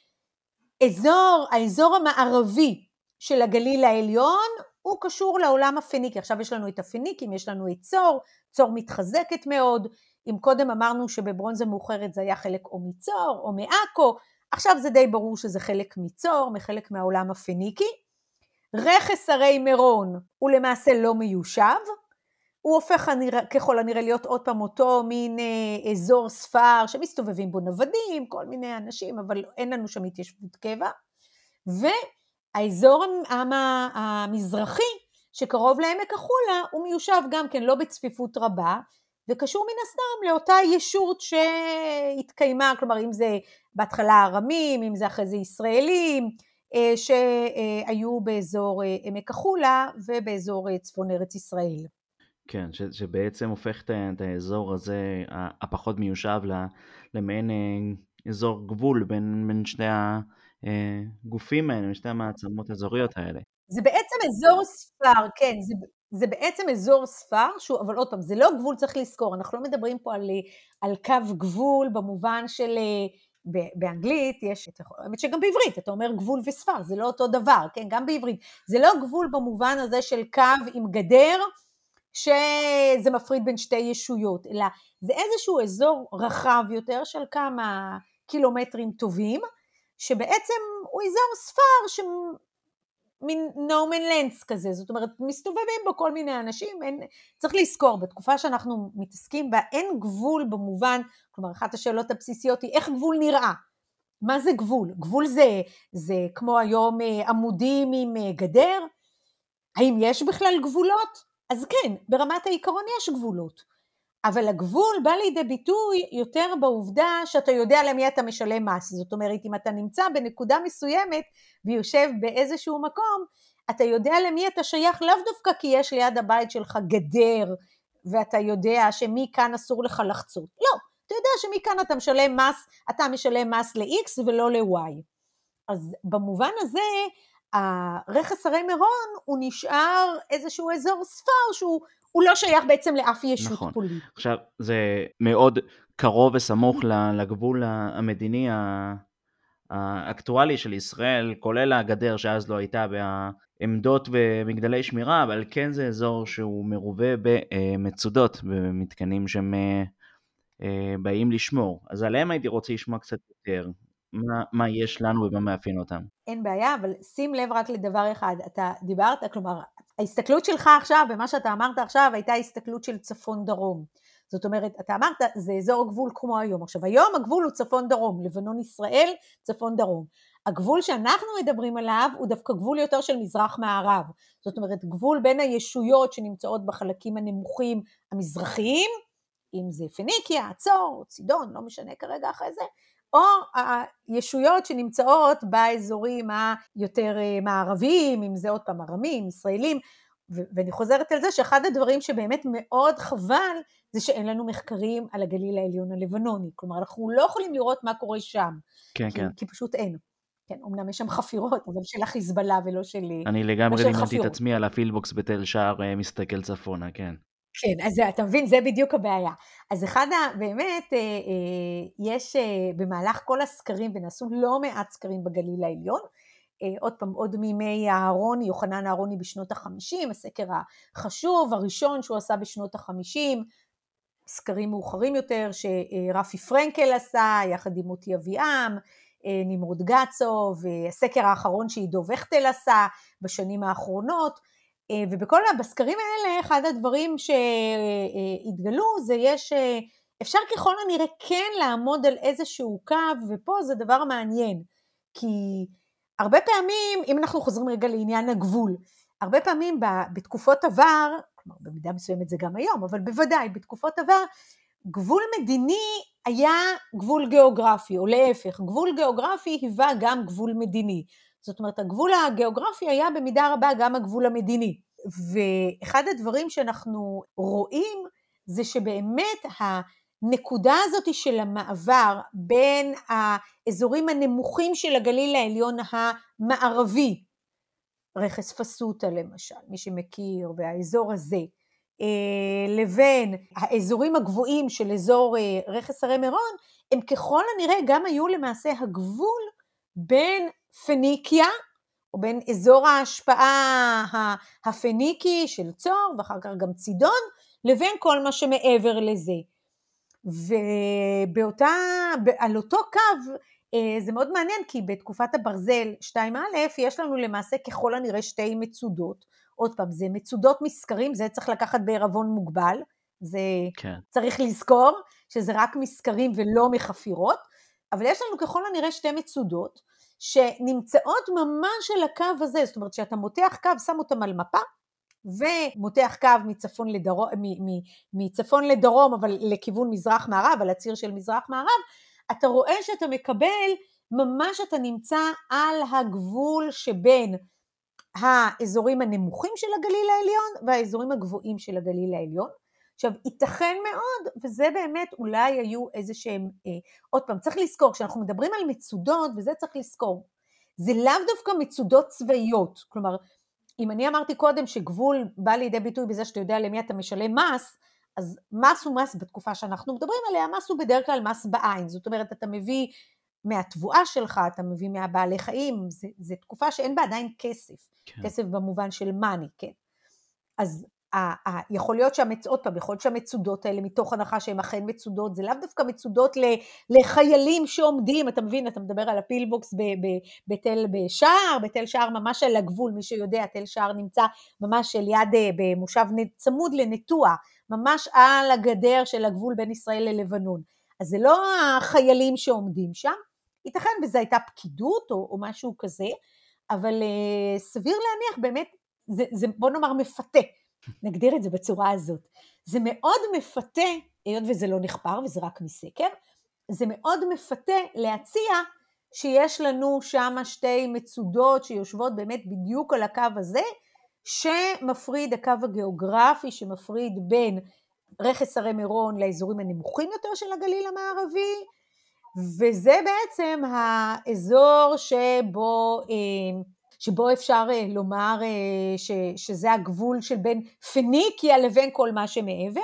[0.84, 2.86] אזור, האזור המערבי
[3.20, 4.50] של הגליל העליון
[4.82, 6.20] הוא קשור לעולם הפניקי.
[6.20, 9.88] עכשיו יש לנו את הפניקים, יש לנו את צור, צור מתחזקת מאוד,
[10.28, 14.18] אם קודם אמרנו שבברונזה מאוחרת זה היה חלק או מצור או מעכו,
[14.52, 17.90] עכשיו זה די ברור שזה חלק מצור, מחלק מהעולם הפניקי.
[18.76, 21.62] רכס הרי מירון הוא למעשה לא מיושב,
[22.66, 27.60] הוא הופך הנרא, ככל הנראה להיות עוד פעם אותו מין אה, אזור ספר שמסתובבים בו
[27.60, 30.90] נוודים, כל מיני אנשים, אבל אין לנו שם התיישבות קבע.
[31.68, 33.06] והאזור
[33.94, 34.84] המזרחי
[35.34, 38.78] שקרוב לעמק החולה הוא מיושב גם כן לא בצפיפות רבה,
[39.30, 43.38] וקשור מן הסתם לאותה ישות שהתקיימה, כלומר אם זה
[43.76, 46.30] בהתחלה ארמים, אם זה אחרי זה ישראלים,
[46.76, 51.86] אה, שהיו באזור אה, עמק החולה ובאזור אה, צפון ארץ ישראל.
[52.48, 55.24] כן, ש, שבעצם הופך את האזור הזה,
[55.62, 56.42] הפחות מיושב,
[57.14, 57.50] למעין
[58.30, 59.86] אזור גבול בין, בין שני
[61.26, 63.40] הגופים האלה, שתי המעצמות האזוריות האלה.
[63.68, 65.74] זה בעצם אזור ספר, כן, זה,
[66.12, 69.64] זה בעצם אזור ספר, שהוא, אבל עוד פעם, זה לא גבול, צריך לזכור, אנחנו לא
[69.64, 70.30] מדברים פה על,
[70.82, 72.78] על קו גבול במובן של,
[73.76, 74.70] באנגלית יש,
[75.04, 78.80] האמת שגם בעברית, אתה אומר גבול וספר, זה לא אותו דבר, כן, גם בעברית, זה
[78.80, 80.42] לא גבול במובן הזה של קו
[80.74, 81.40] עם גדר,
[82.16, 84.66] שזה מפריד בין שתי ישויות, אלא
[85.02, 87.98] זה איזשהו אזור רחב יותר של כמה
[88.28, 89.42] קילומטרים טובים,
[89.98, 92.04] שבעצם הוא אזור ספר
[93.22, 97.00] מין no man lands כזה, זאת אומרת, מסתובבים בו כל מיני אנשים, אין,
[97.38, 101.02] צריך לזכור, בתקופה שאנחנו מתעסקים בה, אין גבול במובן,
[101.32, 103.54] כלומר, אחת השאלות הבסיסיות היא איך גבול נראה.
[104.22, 104.94] מה זה גבול?
[105.00, 108.86] גבול זה, זה כמו היום אה, עמודים עם אה, גדר?
[109.78, 111.35] האם יש בכלל גבולות?
[111.50, 113.76] אז כן, ברמת העיקרון יש גבולות.
[114.26, 118.90] אבל הגבול בא לידי ביטוי יותר בעובדה שאתה יודע למי אתה משלם מס.
[118.90, 121.24] זאת אומרת, אם אתה נמצא בנקודה מסוימת
[121.66, 123.26] ויושב באיזשהו מקום,
[123.70, 127.54] אתה יודע למי אתה שייך לאו דווקא כי יש ליד הבית שלך גדר,
[128.12, 130.50] ואתה יודע שמכאן אסור לך לחצות.
[130.62, 132.56] לא, אתה יודע שמכאן אתה משלם מס,
[132.90, 135.02] אתה משלם מס ל-X ולא ל-Y.
[135.68, 136.80] אז במובן הזה,
[137.56, 143.52] הרכס הרי מירון הוא נשאר איזשהו אזור ספר שהוא הוא לא שייך בעצם לאף ישות
[143.52, 143.72] נכון.
[143.74, 144.04] פוליטית.
[144.16, 145.60] עכשיו, זה מאוד
[145.96, 148.48] קרוב וסמוך לגבול המדיני
[149.70, 156.26] האקטואלי של ישראל, כולל הגדר שאז לא הייתה בעמדות ומגדלי שמירה, אבל כן זה אזור
[156.26, 159.84] שהוא מרובה במצודות, במתקנים שהם אה,
[160.62, 161.84] אה, באים לשמור.
[161.90, 163.70] אז עליהם הייתי רוצה לשמוע קצת יותר.
[164.16, 166.02] מה, מה יש לנו ומה מאפיין אותם.
[166.28, 169.60] אין בעיה, אבל שים לב רק לדבר אחד, אתה דיברת, כלומר,
[170.00, 173.86] ההסתכלות שלך עכשיו, במה שאתה אמרת עכשיו, הייתה הסתכלות של צפון-דרום.
[174.32, 176.64] זאת אומרת, אתה אמרת, זה אזור גבול כמו היום.
[176.64, 179.10] עכשיו, היום הגבול הוא צפון-דרום, לבנון-ישראל,
[179.44, 180.06] צפון-דרום.
[180.46, 184.06] הגבול שאנחנו מדברים עליו הוא דווקא גבול יותר של מזרח-מערב.
[184.42, 188.90] זאת אומרת, גבול בין הישויות שנמצאות בחלקים הנמוכים המזרחיים,
[189.54, 192.62] אם זה פניקיה, צור, צידון, לא משנה כרגע אחרי זה,
[193.16, 193.22] או
[194.08, 196.28] הישויות שנמצאות באזורים
[196.76, 199.80] היותר אה, מערביים, אם זה עוד פעם ארמים, ישראלים,
[200.30, 203.58] ואני חוזרת על זה שאחד הדברים שבאמת מאוד חבל,
[203.92, 206.50] זה שאין לנו מחקרים על הגליל העליון הלבנוני.
[206.56, 208.52] כלומר, אנחנו לא יכולים לראות מה קורה שם.
[208.94, 209.28] כן, כי, כן.
[209.38, 209.98] כי פשוט אין.
[210.48, 213.04] כן, אמנם יש שם חפירות, אבל של החיזבאללה ולא של...
[213.26, 214.26] אני לא לגמרי לימדתי את.
[214.26, 217.16] עצמי על הפילבוקס בתל שער אה, מסתכל צפונה, כן.
[217.62, 219.32] כן, אז אתה מבין, זה בדיוק הבעיה.
[219.72, 220.38] אז אחד ה...
[220.38, 222.42] באמת, אה, אה, יש אה,
[222.76, 226.00] במהלך כל הסקרים, ונעשו לא מעט סקרים בגליל העליון,
[226.64, 230.48] אה, עוד פעם, עוד מימי אהרוני, יוחנן אהרוני בשנות ה-50, הסקר
[230.96, 233.38] החשוב, הראשון שהוא עשה בשנות ה-50,
[234.28, 238.78] סקרים מאוחרים יותר, שרפי פרנקל עשה, יחד עם מוטי אביעם,
[239.26, 242.88] אה, נמרוד גצו, והסקר האחרון שעידו וכטל עשה
[243.22, 244.46] בשנים האחרונות, אה,
[245.12, 249.80] ובכל הבסקרים האלה, אחד הדברים שהתגלו זה יש, אה,
[250.22, 252.96] אפשר ככל הנראה כן לעמוד על איזשהו קו,
[253.30, 254.64] ופה זה דבר מעניין,
[255.14, 255.28] כי
[256.20, 258.76] הרבה פעמים, אם אנחנו חוזרים רגע לעניין הגבול,
[259.22, 259.80] הרבה פעמים
[260.14, 264.24] בתקופות עבר, כלומר במידה מסוימת זה גם היום, אבל בוודאי בתקופות עבר,
[264.88, 266.54] גבול מדיני היה
[266.96, 271.06] גבול גיאוגרפי, או להפך, גבול גיאוגרפי היווה גם גבול מדיני.
[271.46, 274.80] זאת אומרת, הגבול הגיאוגרפי היה במידה רבה גם הגבול המדיני.
[275.34, 277.98] ואחד הדברים שאנחנו רואים
[278.46, 287.24] זה שבאמת הנקודה הזאת של המעבר בין האזורים הנמוכים של הגליל העליון המערבי,
[288.18, 291.42] רכס פסוטה למשל, מי שמכיר, והאזור הזה,
[292.02, 296.56] אה, לבין האזורים הגבוהים של אזור אה, רכס הרי מירון,
[296.92, 299.42] הם ככל הנראה גם היו למעשה הגבול
[299.96, 300.50] בין
[300.86, 301.48] פניקיה,
[302.14, 304.06] או בין אזור ההשפעה
[304.66, 307.22] הפניקי של צור, ואחר כך גם צידון,
[307.66, 309.34] לבין כל מה שמעבר לזה.
[310.26, 311.76] ובאותה,
[312.38, 313.32] על אותו קו,
[313.74, 316.38] אה, זה מאוד מעניין, כי בתקופת הברזל 2א,
[316.78, 319.26] יש לנו למעשה ככל הנראה שתי מצודות.
[319.56, 322.78] עוד פעם, זה מצודות מסקרים, זה צריך לקחת בערבון מוגבל,
[323.22, 323.40] זה
[323.78, 323.96] כן.
[324.10, 327.40] צריך לזכור שזה רק מסקרים ולא מחפירות,
[327.94, 329.80] אבל יש לנו ככל הנראה שתי מצודות
[330.20, 334.60] שנמצאות ממש על הקו הזה, זאת אומרת שאתה מותח קו, שם אותם על מפה,
[335.26, 337.82] ומותח קו מצפון לדרום, מ- מ-
[338.14, 341.82] מצפון לדרום, אבל לכיוון מזרח-מערב, על הציר של מזרח-מערב,
[342.32, 343.72] אתה רואה שאתה מקבל,
[344.12, 347.36] ממש אתה נמצא על הגבול שבין
[348.16, 352.50] האזורים הנמוכים של הגליל העליון והאזורים הגבוהים של הגליל העליון.
[352.96, 356.72] עכשיו, ייתכן מאוד, וזה באמת אולי היו איזה שהם, אה,
[357.10, 360.28] עוד פעם, צריך לזכור, כשאנחנו מדברים על מצודות, וזה צריך לזכור,
[360.78, 363.16] זה לאו דווקא מצודות צבאיות, כלומר,
[363.80, 367.78] אם אני אמרתי קודם שגבול בא לידי ביטוי בזה שאתה יודע למי אתה משלם מס,
[368.18, 372.06] אז מס הוא מס בתקופה שאנחנו מדברים עליה, מס הוא בדרך כלל מס בעין, זאת
[372.06, 372.88] אומרת, אתה מביא
[373.46, 375.88] מהתבואה שלך, אתה מביא מהבעלי חיים,
[376.20, 378.24] זה תקופה שאין בה עדיין כסף, כן.
[378.24, 379.72] כסף במובן של מאני, כן.
[380.58, 382.48] אז ה- ה- יכול להיות שהמצ...
[382.48, 386.38] עוד פעם, יכול להיות שהמצודות האלה, מתוך הנחה שהן אכן מצודות, זה לאו דווקא מצודות
[386.38, 386.44] ל...
[386.90, 389.74] לחיילים שעומדים, אתה מבין, אתה מדבר על הפילבוקס.
[390.48, 394.24] בתל שער, בתל שער ממש על הגבול, מי שיודע, תל שער נמצא
[394.62, 396.06] ממש ליד, אה, במושב
[396.38, 397.36] צמוד לנטוע,
[397.70, 400.62] ממש על הגדר של הגבול בין ישראל ללבנון.
[401.00, 401.44] אז זה לא
[401.78, 403.14] החיילים שעומדים שם,
[403.66, 406.08] ייתכן וזו הייתה פקידות או, או משהו כזה,
[406.72, 408.68] אבל uh, סביר להניח באמת,
[409.08, 410.40] זה, זה בוא נאמר מפתה,
[411.04, 412.20] נגדיר את זה בצורה הזאת.
[412.66, 413.82] זה מאוד מפתה,
[414.26, 416.08] היות וזה לא נחפר וזה רק מסקר,
[416.72, 418.54] זה מאוד מפתה להציע
[419.14, 423.62] שיש לנו שם שתי מצודות שיושבות באמת בדיוק על הקו הזה,
[424.24, 427.60] שמפריד הקו הגיאוגרפי, שמפריד בין
[428.22, 431.66] רכס הרי מירון לאזורים הנמוכים יותר של הגליל המערבי,
[432.60, 436.62] וזה בעצם האזור שבו, אה,
[437.06, 440.62] שבו אפשר אה, לומר אה, ש, שזה הגבול של בין
[440.94, 442.82] פניקיה לבין כל מה שמעבר.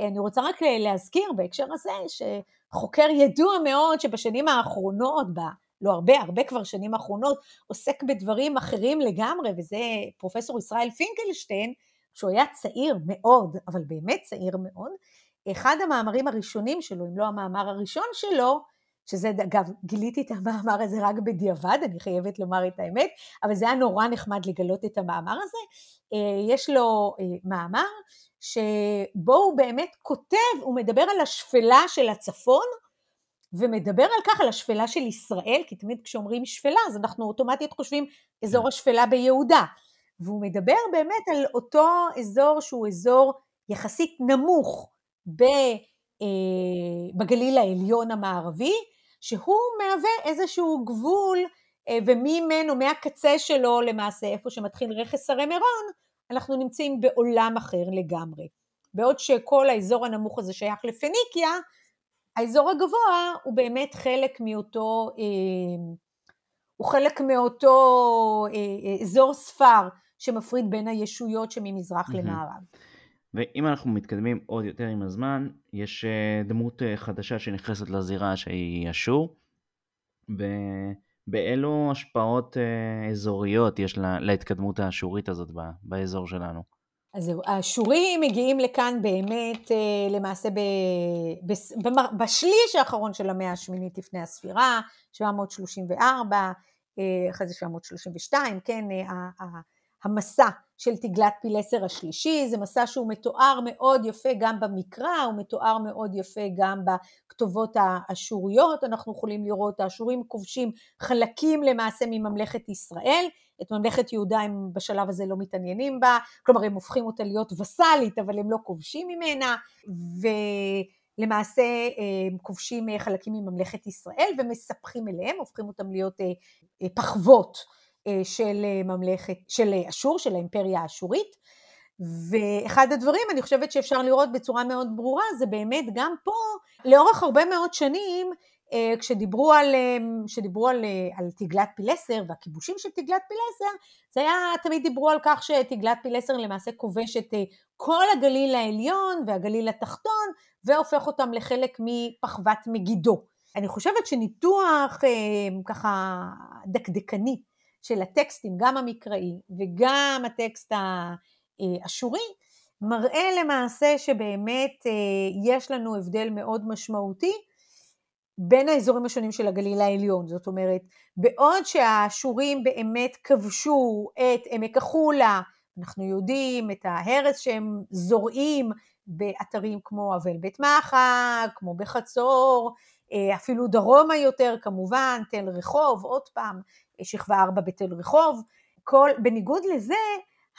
[0.00, 5.40] אני רוצה רק להזכיר בהקשר הזה שחוקר ידוע מאוד שבשנים האחרונות, ב,
[5.80, 9.78] לא הרבה, הרבה כבר שנים האחרונות, עוסק בדברים אחרים לגמרי, וזה
[10.18, 11.72] פרופסור ישראל פינקלשטיין,
[12.14, 14.90] שהוא היה צעיר מאוד, אבל באמת צעיר מאוד.
[15.50, 18.60] אחד המאמרים הראשונים שלו, אם לא המאמר הראשון שלו,
[19.06, 23.10] שזה אגב, גיליתי את המאמר הזה רק בדיעבד, אני חייבת לומר את האמת,
[23.42, 25.58] אבל זה היה נורא נחמד לגלות את המאמר הזה.
[26.48, 27.88] יש לו מאמר
[28.40, 32.66] שבו הוא באמת כותב, הוא מדבר על השפלה של הצפון,
[33.52, 38.06] ומדבר על כך, על השפלה של ישראל, כי תמיד כשאומרים שפלה, אז אנחנו אוטומטית חושבים
[38.44, 39.64] אזור השפלה ביהודה.
[40.20, 41.88] והוא מדבר באמת על אותו
[42.18, 43.32] אזור שהוא אזור
[43.68, 44.90] יחסית נמוך
[45.26, 45.42] ב,
[46.22, 48.72] אה, בגליל העליון המערבי,
[49.22, 51.38] שהוא מהווה איזשהו גבול,
[51.88, 55.84] אה, וממנו, מהקצה שלו למעשה, איפה שמתחיל רכס הרי מירון,
[56.30, 58.48] אנחנו נמצאים בעולם אחר לגמרי.
[58.94, 61.50] בעוד שכל האזור הנמוך הזה שייך לפניקיה,
[62.36, 65.94] האזור הגבוה הוא באמת חלק מאותו, אה,
[66.76, 72.16] הוא חלק מאותו אה, אזור ספר שמפריד בין הישויות שממזרח mm-hmm.
[72.16, 72.62] למערב.
[73.34, 76.04] ואם אנחנו מתקדמים עוד יותר עם הזמן, יש
[76.44, 79.36] דמות חדשה שנכנסת לזירה שהיא אשור,
[80.28, 82.56] ובאילו השפעות
[83.10, 85.50] אזוריות יש לה, להתקדמות האשורית הזאת
[85.82, 86.62] באזור שלנו?
[87.14, 89.70] אז האשורים מגיעים לכאן באמת
[90.10, 90.58] למעשה ב,
[91.84, 94.80] ב, בשליש האחרון של המאה השמינית לפני הספירה,
[95.12, 96.52] 734,
[97.30, 98.84] אחרי זה 732, כן,
[100.04, 100.48] המסע
[100.78, 106.14] של תגלת פילסר השלישי, זה מסע שהוא מתואר מאוד יפה גם במקרא, הוא מתואר מאוד
[106.14, 113.24] יפה גם בכתובות האשוריות, אנחנו יכולים לראות האשורים כובשים חלקים למעשה מממלכת ישראל,
[113.62, 118.18] את ממלכת יהודה הם בשלב הזה לא מתעניינים בה, כלומר הם הופכים אותה להיות וסאלית
[118.18, 119.56] אבל הם לא כובשים ממנה,
[121.18, 121.62] ולמעשה
[122.28, 127.56] הם כובשים חלקים מממלכת ישראל ומספחים אליהם, הופכים אותם להיות אה, פחוות.
[127.56, 127.81] אה,
[128.24, 131.42] של אה, ממלכת, של אה, אשור, של האימפריה האשורית.
[132.30, 136.32] ואחד הדברים, אני חושבת שאפשר לראות בצורה מאוד ברורה, זה באמת גם פה,
[136.84, 138.30] לאורך הרבה מאוד שנים,
[138.98, 139.74] כשדיברו על,
[140.26, 140.84] כשדיברו על,
[141.18, 143.76] על תגלת פילסר והכיבושים של תגלת פילסר,
[144.14, 147.34] זה היה, תמיד דיברו על כך שתגלת פילסר למעשה כובש את
[147.76, 150.28] כל הגליל העליון והגליל התחתון,
[150.64, 153.22] והופך אותם לחלק מפחוות מגידו.
[153.56, 154.98] אני חושבת שניתוח
[155.66, 156.22] ככה
[156.66, 157.42] דקדקני
[157.82, 162.20] של הטקסטים, גם המקראי וגם הטקסט האשורי,
[162.80, 167.32] מראה למעשה שבאמת אה, יש לנו הבדל מאוד משמעותי
[168.38, 170.26] בין האזורים השונים של הגליל העליון.
[170.26, 170.80] זאת אומרת,
[171.16, 175.40] בעוד שהאשורים באמת כבשו את עמק החולה,
[175.78, 178.70] אנחנו יודעים את ההרס שהם זורעים
[179.06, 182.74] באתרים כמו אבל בית מחק, כמו בחצור,
[183.12, 186.60] אה, אפילו דרומה יותר כמובן, תל רחוב, עוד פעם,
[187.04, 188.42] שכבה 4 בתל רחוב.
[188.84, 189.94] כל, בניגוד לזה,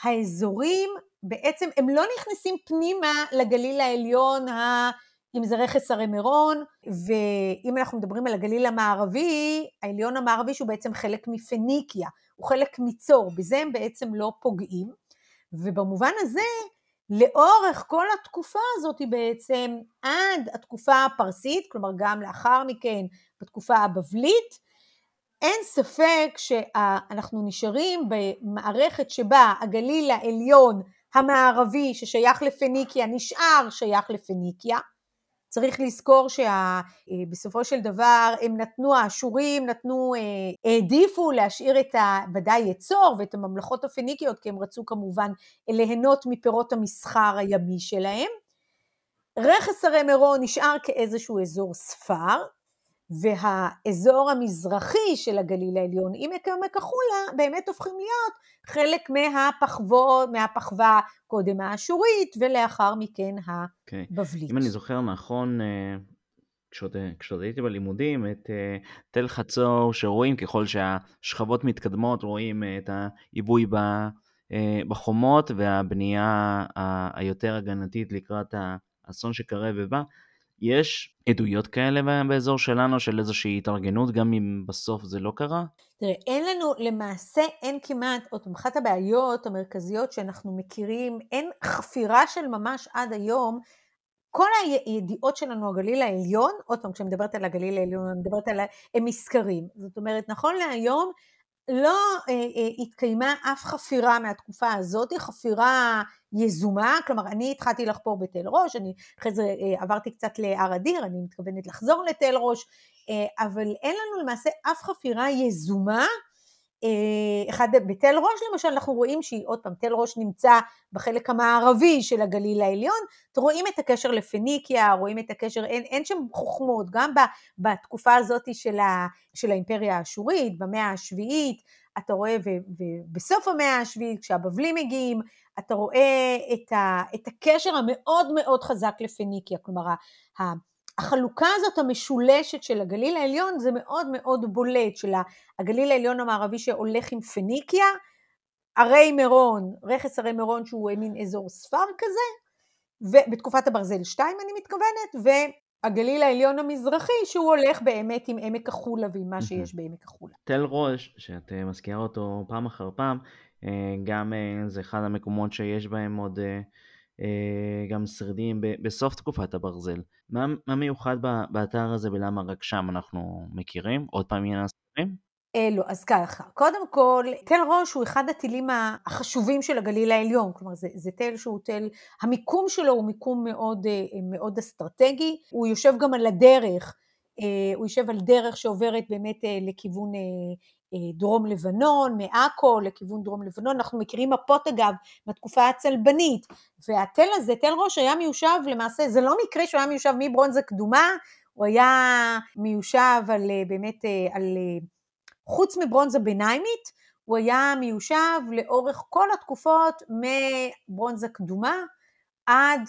[0.02, 0.90] האזורים
[1.22, 4.90] בעצם, הם לא נכנסים פנימה לגליל העליון, ה,
[5.36, 10.94] אם זה רכס הרי מירון, ואם אנחנו מדברים על הגליל המערבי, העליון המערבי שהוא בעצם
[10.94, 14.88] חלק מפניקיה, הוא חלק מצור, בזה הם בעצם לא פוגעים,
[15.52, 16.40] ובמובן הזה,
[17.10, 23.06] לאורך כל התקופה הזאת בעצם, עד התקופה הפרסית, כלומר גם לאחר מכן
[23.40, 24.58] בתקופה הבבלית,
[25.44, 30.82] אין ספק שאנחנו נשארים במערכת שבה הגליל העליון
[31.14, 34.78] המערבי ששייך לפניקיה נשאר שייך לפניקיה.
[35.48, 42.20] צריך לזכור שבסופו אה, של דבר הם נתנו, האשורים נתנו, אה, העדיפו להשאיר את ה,
[42.34, 45.30] ודאי את צור ואת הממלכות הפניקיות, כי הם רצו כמובן
[45.68, 48.30] ליהנות מפירות המסחר הימי שלהם.
[49.38, 52.42] רכס הרי מירון נשאר כאיזשהו אזור ספר,
[53.10, 58.34] והאזור המזרחי של הגליל העליון עם עמק החולה באמת הופכים להיות
[58.66, 64.06] חלק מהפחוות, מהפחווה קודם האשורית ולאחר מכן אוקיי.
[64.10, 64.50] הבבלית.
[64.50, 64.52] Okay.
[64.52, 65.96] אם אני זוכר נכון, אה,
[66.70, 68.76] כשעוד, כשעוד הייתי בלימודים, את אה,
[69.10, 73.66] תל חצור, שרואים ככל שהשכבות מתקדמות, רואים אה, את העיבוי
[74.88, 76.66] בחומות והבנייה
[77.14, 78.54] היותר הגנתית לקראת
[79.06, 80.02] האסון שקרב ובא.
[80.64, 85.64] יש עדויות כאלה באזור שלנו של איזושהי התארגנות, גם אם בסוף זה לא קרה?
[86.00, 92.46] תראה, אין לנו, למעשה אין כמעט, פעם, אחת הבעיות המרכזיות שאנחנו מכירים, אין חפירה של
[92.46, 93.60] ממש עד היום.
[94.30, 98.60] כל הידיעות שלנו, הגליל העליון, עוד פעם, כשאני מדברת על הגליל העליון, אני מדברת על,
[98.94, 99.68] הם מסקרים.
[99.76, 101.12] זאת אומרת, נכון להיום,
[101.68, 101.98] לא
[102.28, 106.02] אה, אה, התקיימה אף חפירה מהתקופה הזאת, חפירה
[106.32, 111.04] יזומה, כלומר אני התחלתי לחפור בתל ראש, אני אחרי זה אה, עברתי קצת להר אדיר,
[111.04, 112.66] אני מתכוונת לחזור לתל ראש,
[113.10, 116.06] אה, אבל אין לנו למעשה אף חפירה יזומה
[117.50, 120.60] אחד, בתל ראש למשל אנחנו רואים שהיא עוד פעם, תל ראש נמצא
[120.92, 123.00] בחלק המערבי של הגליל העליון,
[123.36, 127.12] רואים את הקשר לפניקיה, רואים את הקשר, אין, אין שם חוכמות, גם
[127.58, 131.62] בתקופה הזאת של, ה, של האימפריה האשורית, במאה השביעית,
[131.98, 132.36] אתה רואה,
[132.78, 135.20] ובסוף המאה השביעית, כשהבבלים מגיעים,
[135.58, 139.82] אתה רואה את, ה, את הקשר המאוד מאוד חזק לפניקיה, כלומר
[140.98, 145.12] החלוקה הזאת המשולשת של הגליל העליון זה מאוד מאוד בולט, של
[145.58, 147.84] הגליל העליון המערבי שהולך עם פניקיה,
[148.76, 152.26] ערי מירון, רכס ערי מירון שהוא מין אזור ספר כזה,
[153.00, 155.34] ובתקופת הברזל 2 אני מתכוונת,
[155.84, 160.34] והגליל העליון המזרחי שהוא הולך באמת עם עמק החולה ועם מה שיש בעמק החולה.
[160.44, 163.18] תל ראש, שאת אה, מזכירה אותו פעם אחר פעם,
[163.64, 166.38] אה, גם אה, זה אחד המקומות שיש בהם עוד
[167.90, 170.00] גם שרידים בסוף תקופת הברזל.
[170.30, 171.16] מה, מה מיוחד
[171.50, 174.06] באתר הזה ולמה רק שם אנחנו מכירים?
[174.10, 175.16] עוד פעם עניין השרידים?
[175.56, 178.66] אה, לא, אז ככה, קודם כל, תל ראש הוא אחד הטילים
[179.06, 181.88] החשובים של הגליל העליון, כלומר זה, זה תל שהוא תל,
[182.22, 186.96] המיקום שלו הוא מיקום מאוד, אה, מאוד אסטרטגי, הוא יושב גם על הדרך,
[187.40, 190.12] אה, הוא יושב על דרך שעוברת באמת לכיוון
[191.14, 194.92] דרום לבנון, מעכו לכיוון דרום לבנון, אנחנו מכירים מפות אגב
[195.26, 196.46] מהתקופה הצלבנית,
[196.88, 201.08] והתל הזה, תל ראש היה מיושב למעשה, זה לא מקרה שהוא היה מיושב מברונזה קדומה,
[201.52, 204.56] הוא היה מיושב על באמת, על
[205.46, 210.02] חוץ מברונזה ביניימית, הוא היה מיושב לאורך כל התקופות
[210.88, 211.74] מברונזה קדומה
[212.46, 212.80] עד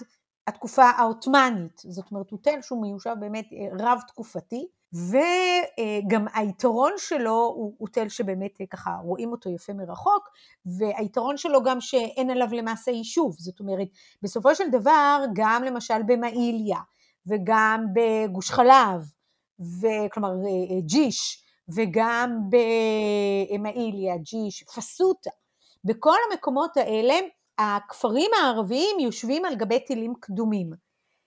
[0.47, 7.53] התקופה העות'מאנית, זאת אומרת הוא תל שהוא מיושב באמת אה, רב תקופתי, וגם היתרון שלו
[7.55, 10.29] הוא, הוא תל שבאמת אה, ככה רואים אותו יפה מרחוק,
[10.65, 13.87] והיתרון שלו גם שאין עליו למעשה יישוב, זאת אומרת
[14.21, 16.79] בסופו של דבר גם למשל במעיליה
[17.27, 19.11] וגם בגוש חלב,
[19.59, 21.43] וכלומר אה, ג'יש,
[21.75, 25.31] וגם במעיליה, ג'יש, פסוטה.
[25.83, 27.15] בכל המקומות האלה
[27.57, 30.84] הכפרים הערביים יושבים על גבי טילים קדומים.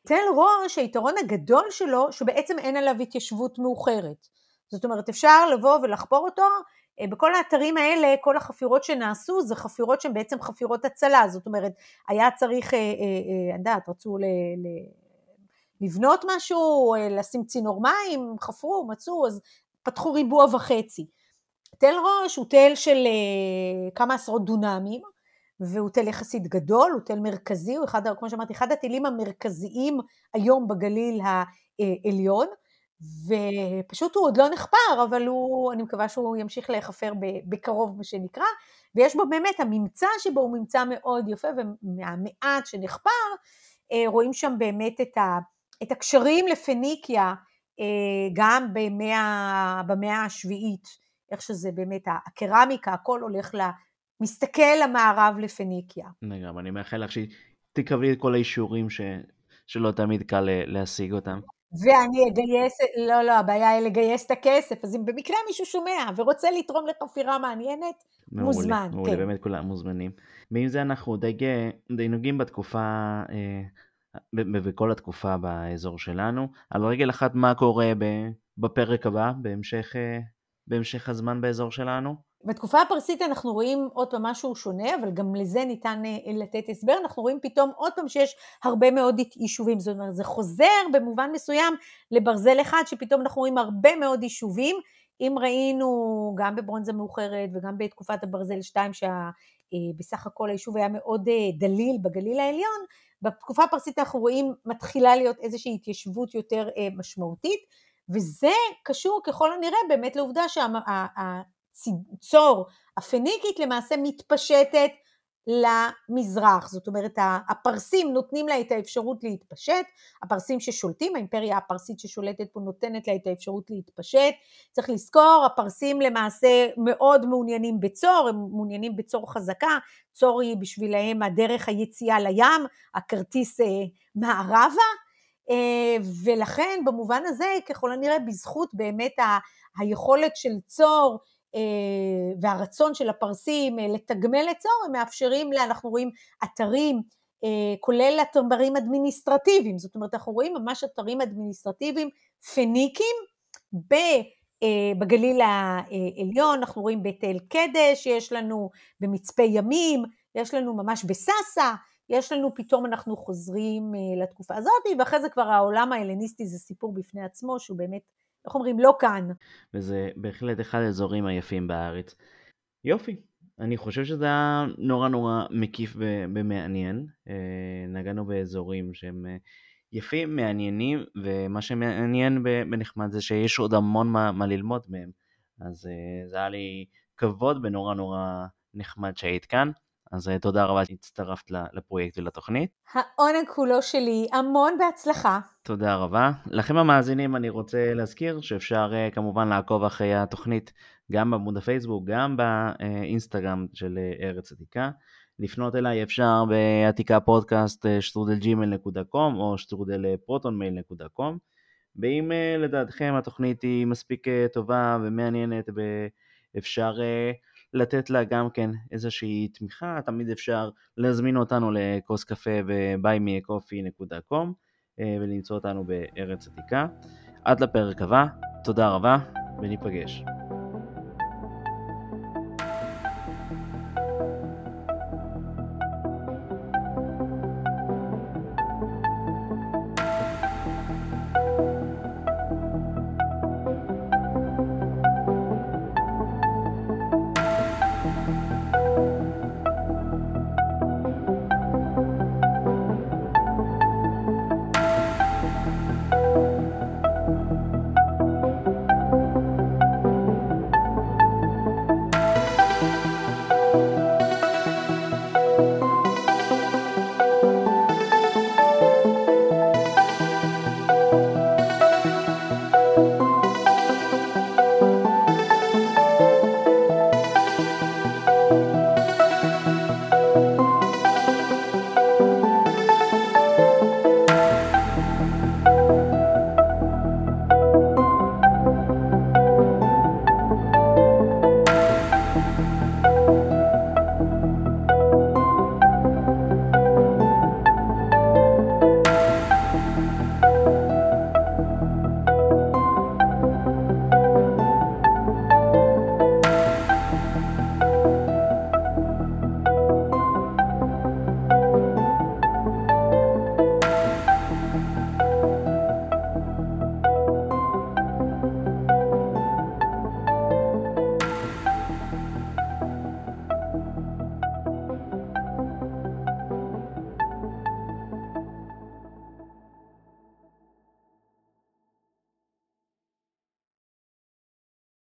[0.08, 4.28] תל ראש, היתרון הגדול שלו, שבעצם אין עליו התיישבות מאוחרת.
[4.68, 6.42] זאת אומרת, אפשר לבוא ולחפור אותו,
[7.00, 11.72] אה, בכל האתרים האלה, כל החפירות שנעשו, זה חפירות שהן בעצם חפירות הצלה, זאת אומרת,
[12.08, 14.24] היה צריך, אני אה, יודעת, אה, רצו ל...
[15.80, 19.40] לבנות משהו, לשים צינור מים, חפרו, מצאו, אז
[19.82, 21.06] פתחו ריבוע וחצי.
[21.78, 23.06] תל ראש הוא תל של
[23.94, 25.02] כמה עשרות דונמים,
[25.60, 29.98] והוא תל יחסית גדול, הוא תל מרכזי, הוא אחד, כמו שאמרתי, אחד הטילים המרכזיים
[30.34, 32.46] היום בגליל העליון,
[33.00, 37.12] ופשוט הוא עוד לא נחפר, אבל הוא, אני מקווה שהוא ימשיך להיחפר
[37.48, 38.44] בקרוב, מה שנקרא,
[38.94, 43.10] ויש בו באמת, הממצא שבו הוא ממצא מאוד יפה, ומהמעט שנחפר,
[43.92, 45.38] אה, רואים שם באמת את, ה,
[45.82, 47.34] את הקשרים לפניקיה,
[47.80, 50.88] אה, גם במאה, במאה השביעית,
[51.32, 53.60] איך שזה באמת, הקרמיקה, הכל הולך ל...
[54.20, 56.06] מסתכל למערב לפניקיה.
[56.22, 59.00] לגמרי, אני מאחל לך שתקבלי את כל האישורים ש...
[59.66, 61.40] שלא תמיד קל להשיג אותם.
[61.72, 66.48] ואני אגייס, לא, לא, הבעיה היא לגייס את הכסף, אז אם במקרה מישהו שומע ורוצה
[66.58, 68.88] לתרום לחפירה מעניינת, מעולה, מוזמן.
[68.92, 69.16] מעולה, כן.
[69.16, 70.10] באמת כולם מוזמנים.
[70.50, 71.36] ועם זה אנחנו די,
[71.96, 72.78] די נוגעים בתקופה
[73.30, 73.62] אה,
[74.32, 76.48] בכל התקופה באזור שלנו.
[76.70, 77.92] על רגל אחת מה קורה
[78.58, 80.18] בפרק הבא, בהמשך, אה,
[80.68, 82.14] בהמשך הזמן באזור שלנו?
[82.44, 86.94] בתקופה הפרסית אנחנו רואים עוד פעם משהו שונה, אבל גם לזה ניתן אה, לתת הסבר.
[87.02, 89.80] אנחנו רואים פתאום עוד פעם שיש הרבה מאוד יישובים.
[89.80, 91.74] זאת אומרת, זה חוזר במובן מסוים
[92.10, 94.76] לברזל אחד, שפתאום אנחנו רואים הרבה מאוד יישובים.
[95.20, 95.88] אם ראינו
[96.38, 102.80] גם בברונזה מאוחרת וגם בתקופת הברזל 2, שבסך הכל היישוב היה מאוד דליל בגליל העליון,
[103.22, 107.60] בתקופה הפרסית אנחנו רואים מתחילה להיות איזושהי התיישבות יותר אה, משמעותית,
[108.14, 108.52] וזה
[108.82, 110.42] קשור ככל הנראה באמת לעובדה
[111.74, 114.90] שהצור הפניקית למעשה מתפשטת
[115.48, 117.14] למזרח, זאת אומרת
[117.48, 119.86] הפרסים נותנים לה את האפשרות להתפשט,
[120.22, 124.34] הפרסים ששולטים, האימפריה הפרסית ששולטת פה נותנת לה את האפשרות להתפשט,
[124.72, 129.78] צריך לזכור, הפרסים למעשה מאוד מעוניינים בצור, הם מעוניינים בצור חזקה,
[130.12, 133.66] צור היא בשבילהם הדרך היציאה לים, הכרטיס אה,
[134.14, 134.88] מערבה,
[136.24, 139.14] ולכן במובן הזה ככל הנראה בזכות באמת
[139.78, 141.18] היכולת של צור
[141.54, 141.60] אה,
[142.40, 146.10] והרצון של הפרסים אה, לתגמל את צור, הם מאפשרים, לה, אנחנו רואים
[146.44, 147.02] אתרים,
[147.44, 152.08] אה, כולל אתרים אדמיניסטרטיביים, זאת אומרת אנחנו רואים ממש אתרים אדמיניסטרטיביים
[152.54, 153.16] פניקים
[154.98, 158.70] בגליל העליון, אנחנו רואים בית אל קדש, יש לנו
[159.00, 160.02] במצפה ימים,
[160.34, 161.72] יש לנו ממש בסאסא,
[162.10, 163.92] יש לנו פתאום אנחנו חוזרים
[164.22, 168.02] לתקופה הזאת, ואחרי זה כבר העולם ההלניסטי זה סיפור בפני עצמו, שהוא באמת
[168.46, 169.28] איך אומרים, לא כאן.
[169.74, 172.14] וזה בהחלט אחד האזורים היפים בארץ.
[172.84, 173.16] יופי,
[173.60, 175.96] אני חושב שזה היה נורא נורא מקיף
[176.34, 177.06] ומעניין.
[177.28, 179.36] אה, נגענו באזורים שהם אה,
[179.92, 185.10] יפים, מעניינים, ומה שמעניין בנחמד זה שיש עוד המון מה, מה ללמוד מהם.
[185.60, 186.84] אז אה, זה היה לי
[187.16, 189.70] כבוד ונורא נורא נחמד שהיית כאן.
[190.12, 192.70] אז תודה רבה שהצטרפת לפרויקט ולתוכנית.
[192.92, 195.40] העונג כולו שלי, המון בהצלחה.
[195.62, 196.30] תודה רבה.
[196.46, 200.72] לכם המאזינים אני רוצה להזכיר שאפשר כמובן לעקוב אחרי התוכנית
[201.12, 204.90] גם בעמוד הפייסבוק, גם באינסטגרם של ארץ עתיקה.
[205.38, 211.38] לפנות אליי אפשר בעתיקה פודקאסט שטרודל gmail.com או שטרודל protonmail.com
[211.96, 215.68] ואם לדעתכם התוכנית היא מספיק טובה ומעניינת
[216.54, 216.92] ואפשר
[217.72, 224.46] לתת לה גם כן איזושהי תמיכה, תמיד אפשר להזמין אותנו לכוס קפה ב-buymeacoffee.com
[224.98, 226.86] ולמצוא אותנו בארץ עתיקה.
[227.44, 228.26] עד לפרק הבא,
[228.64, 229.18] תודה רבה
[229.62, 230.22] וניפגש.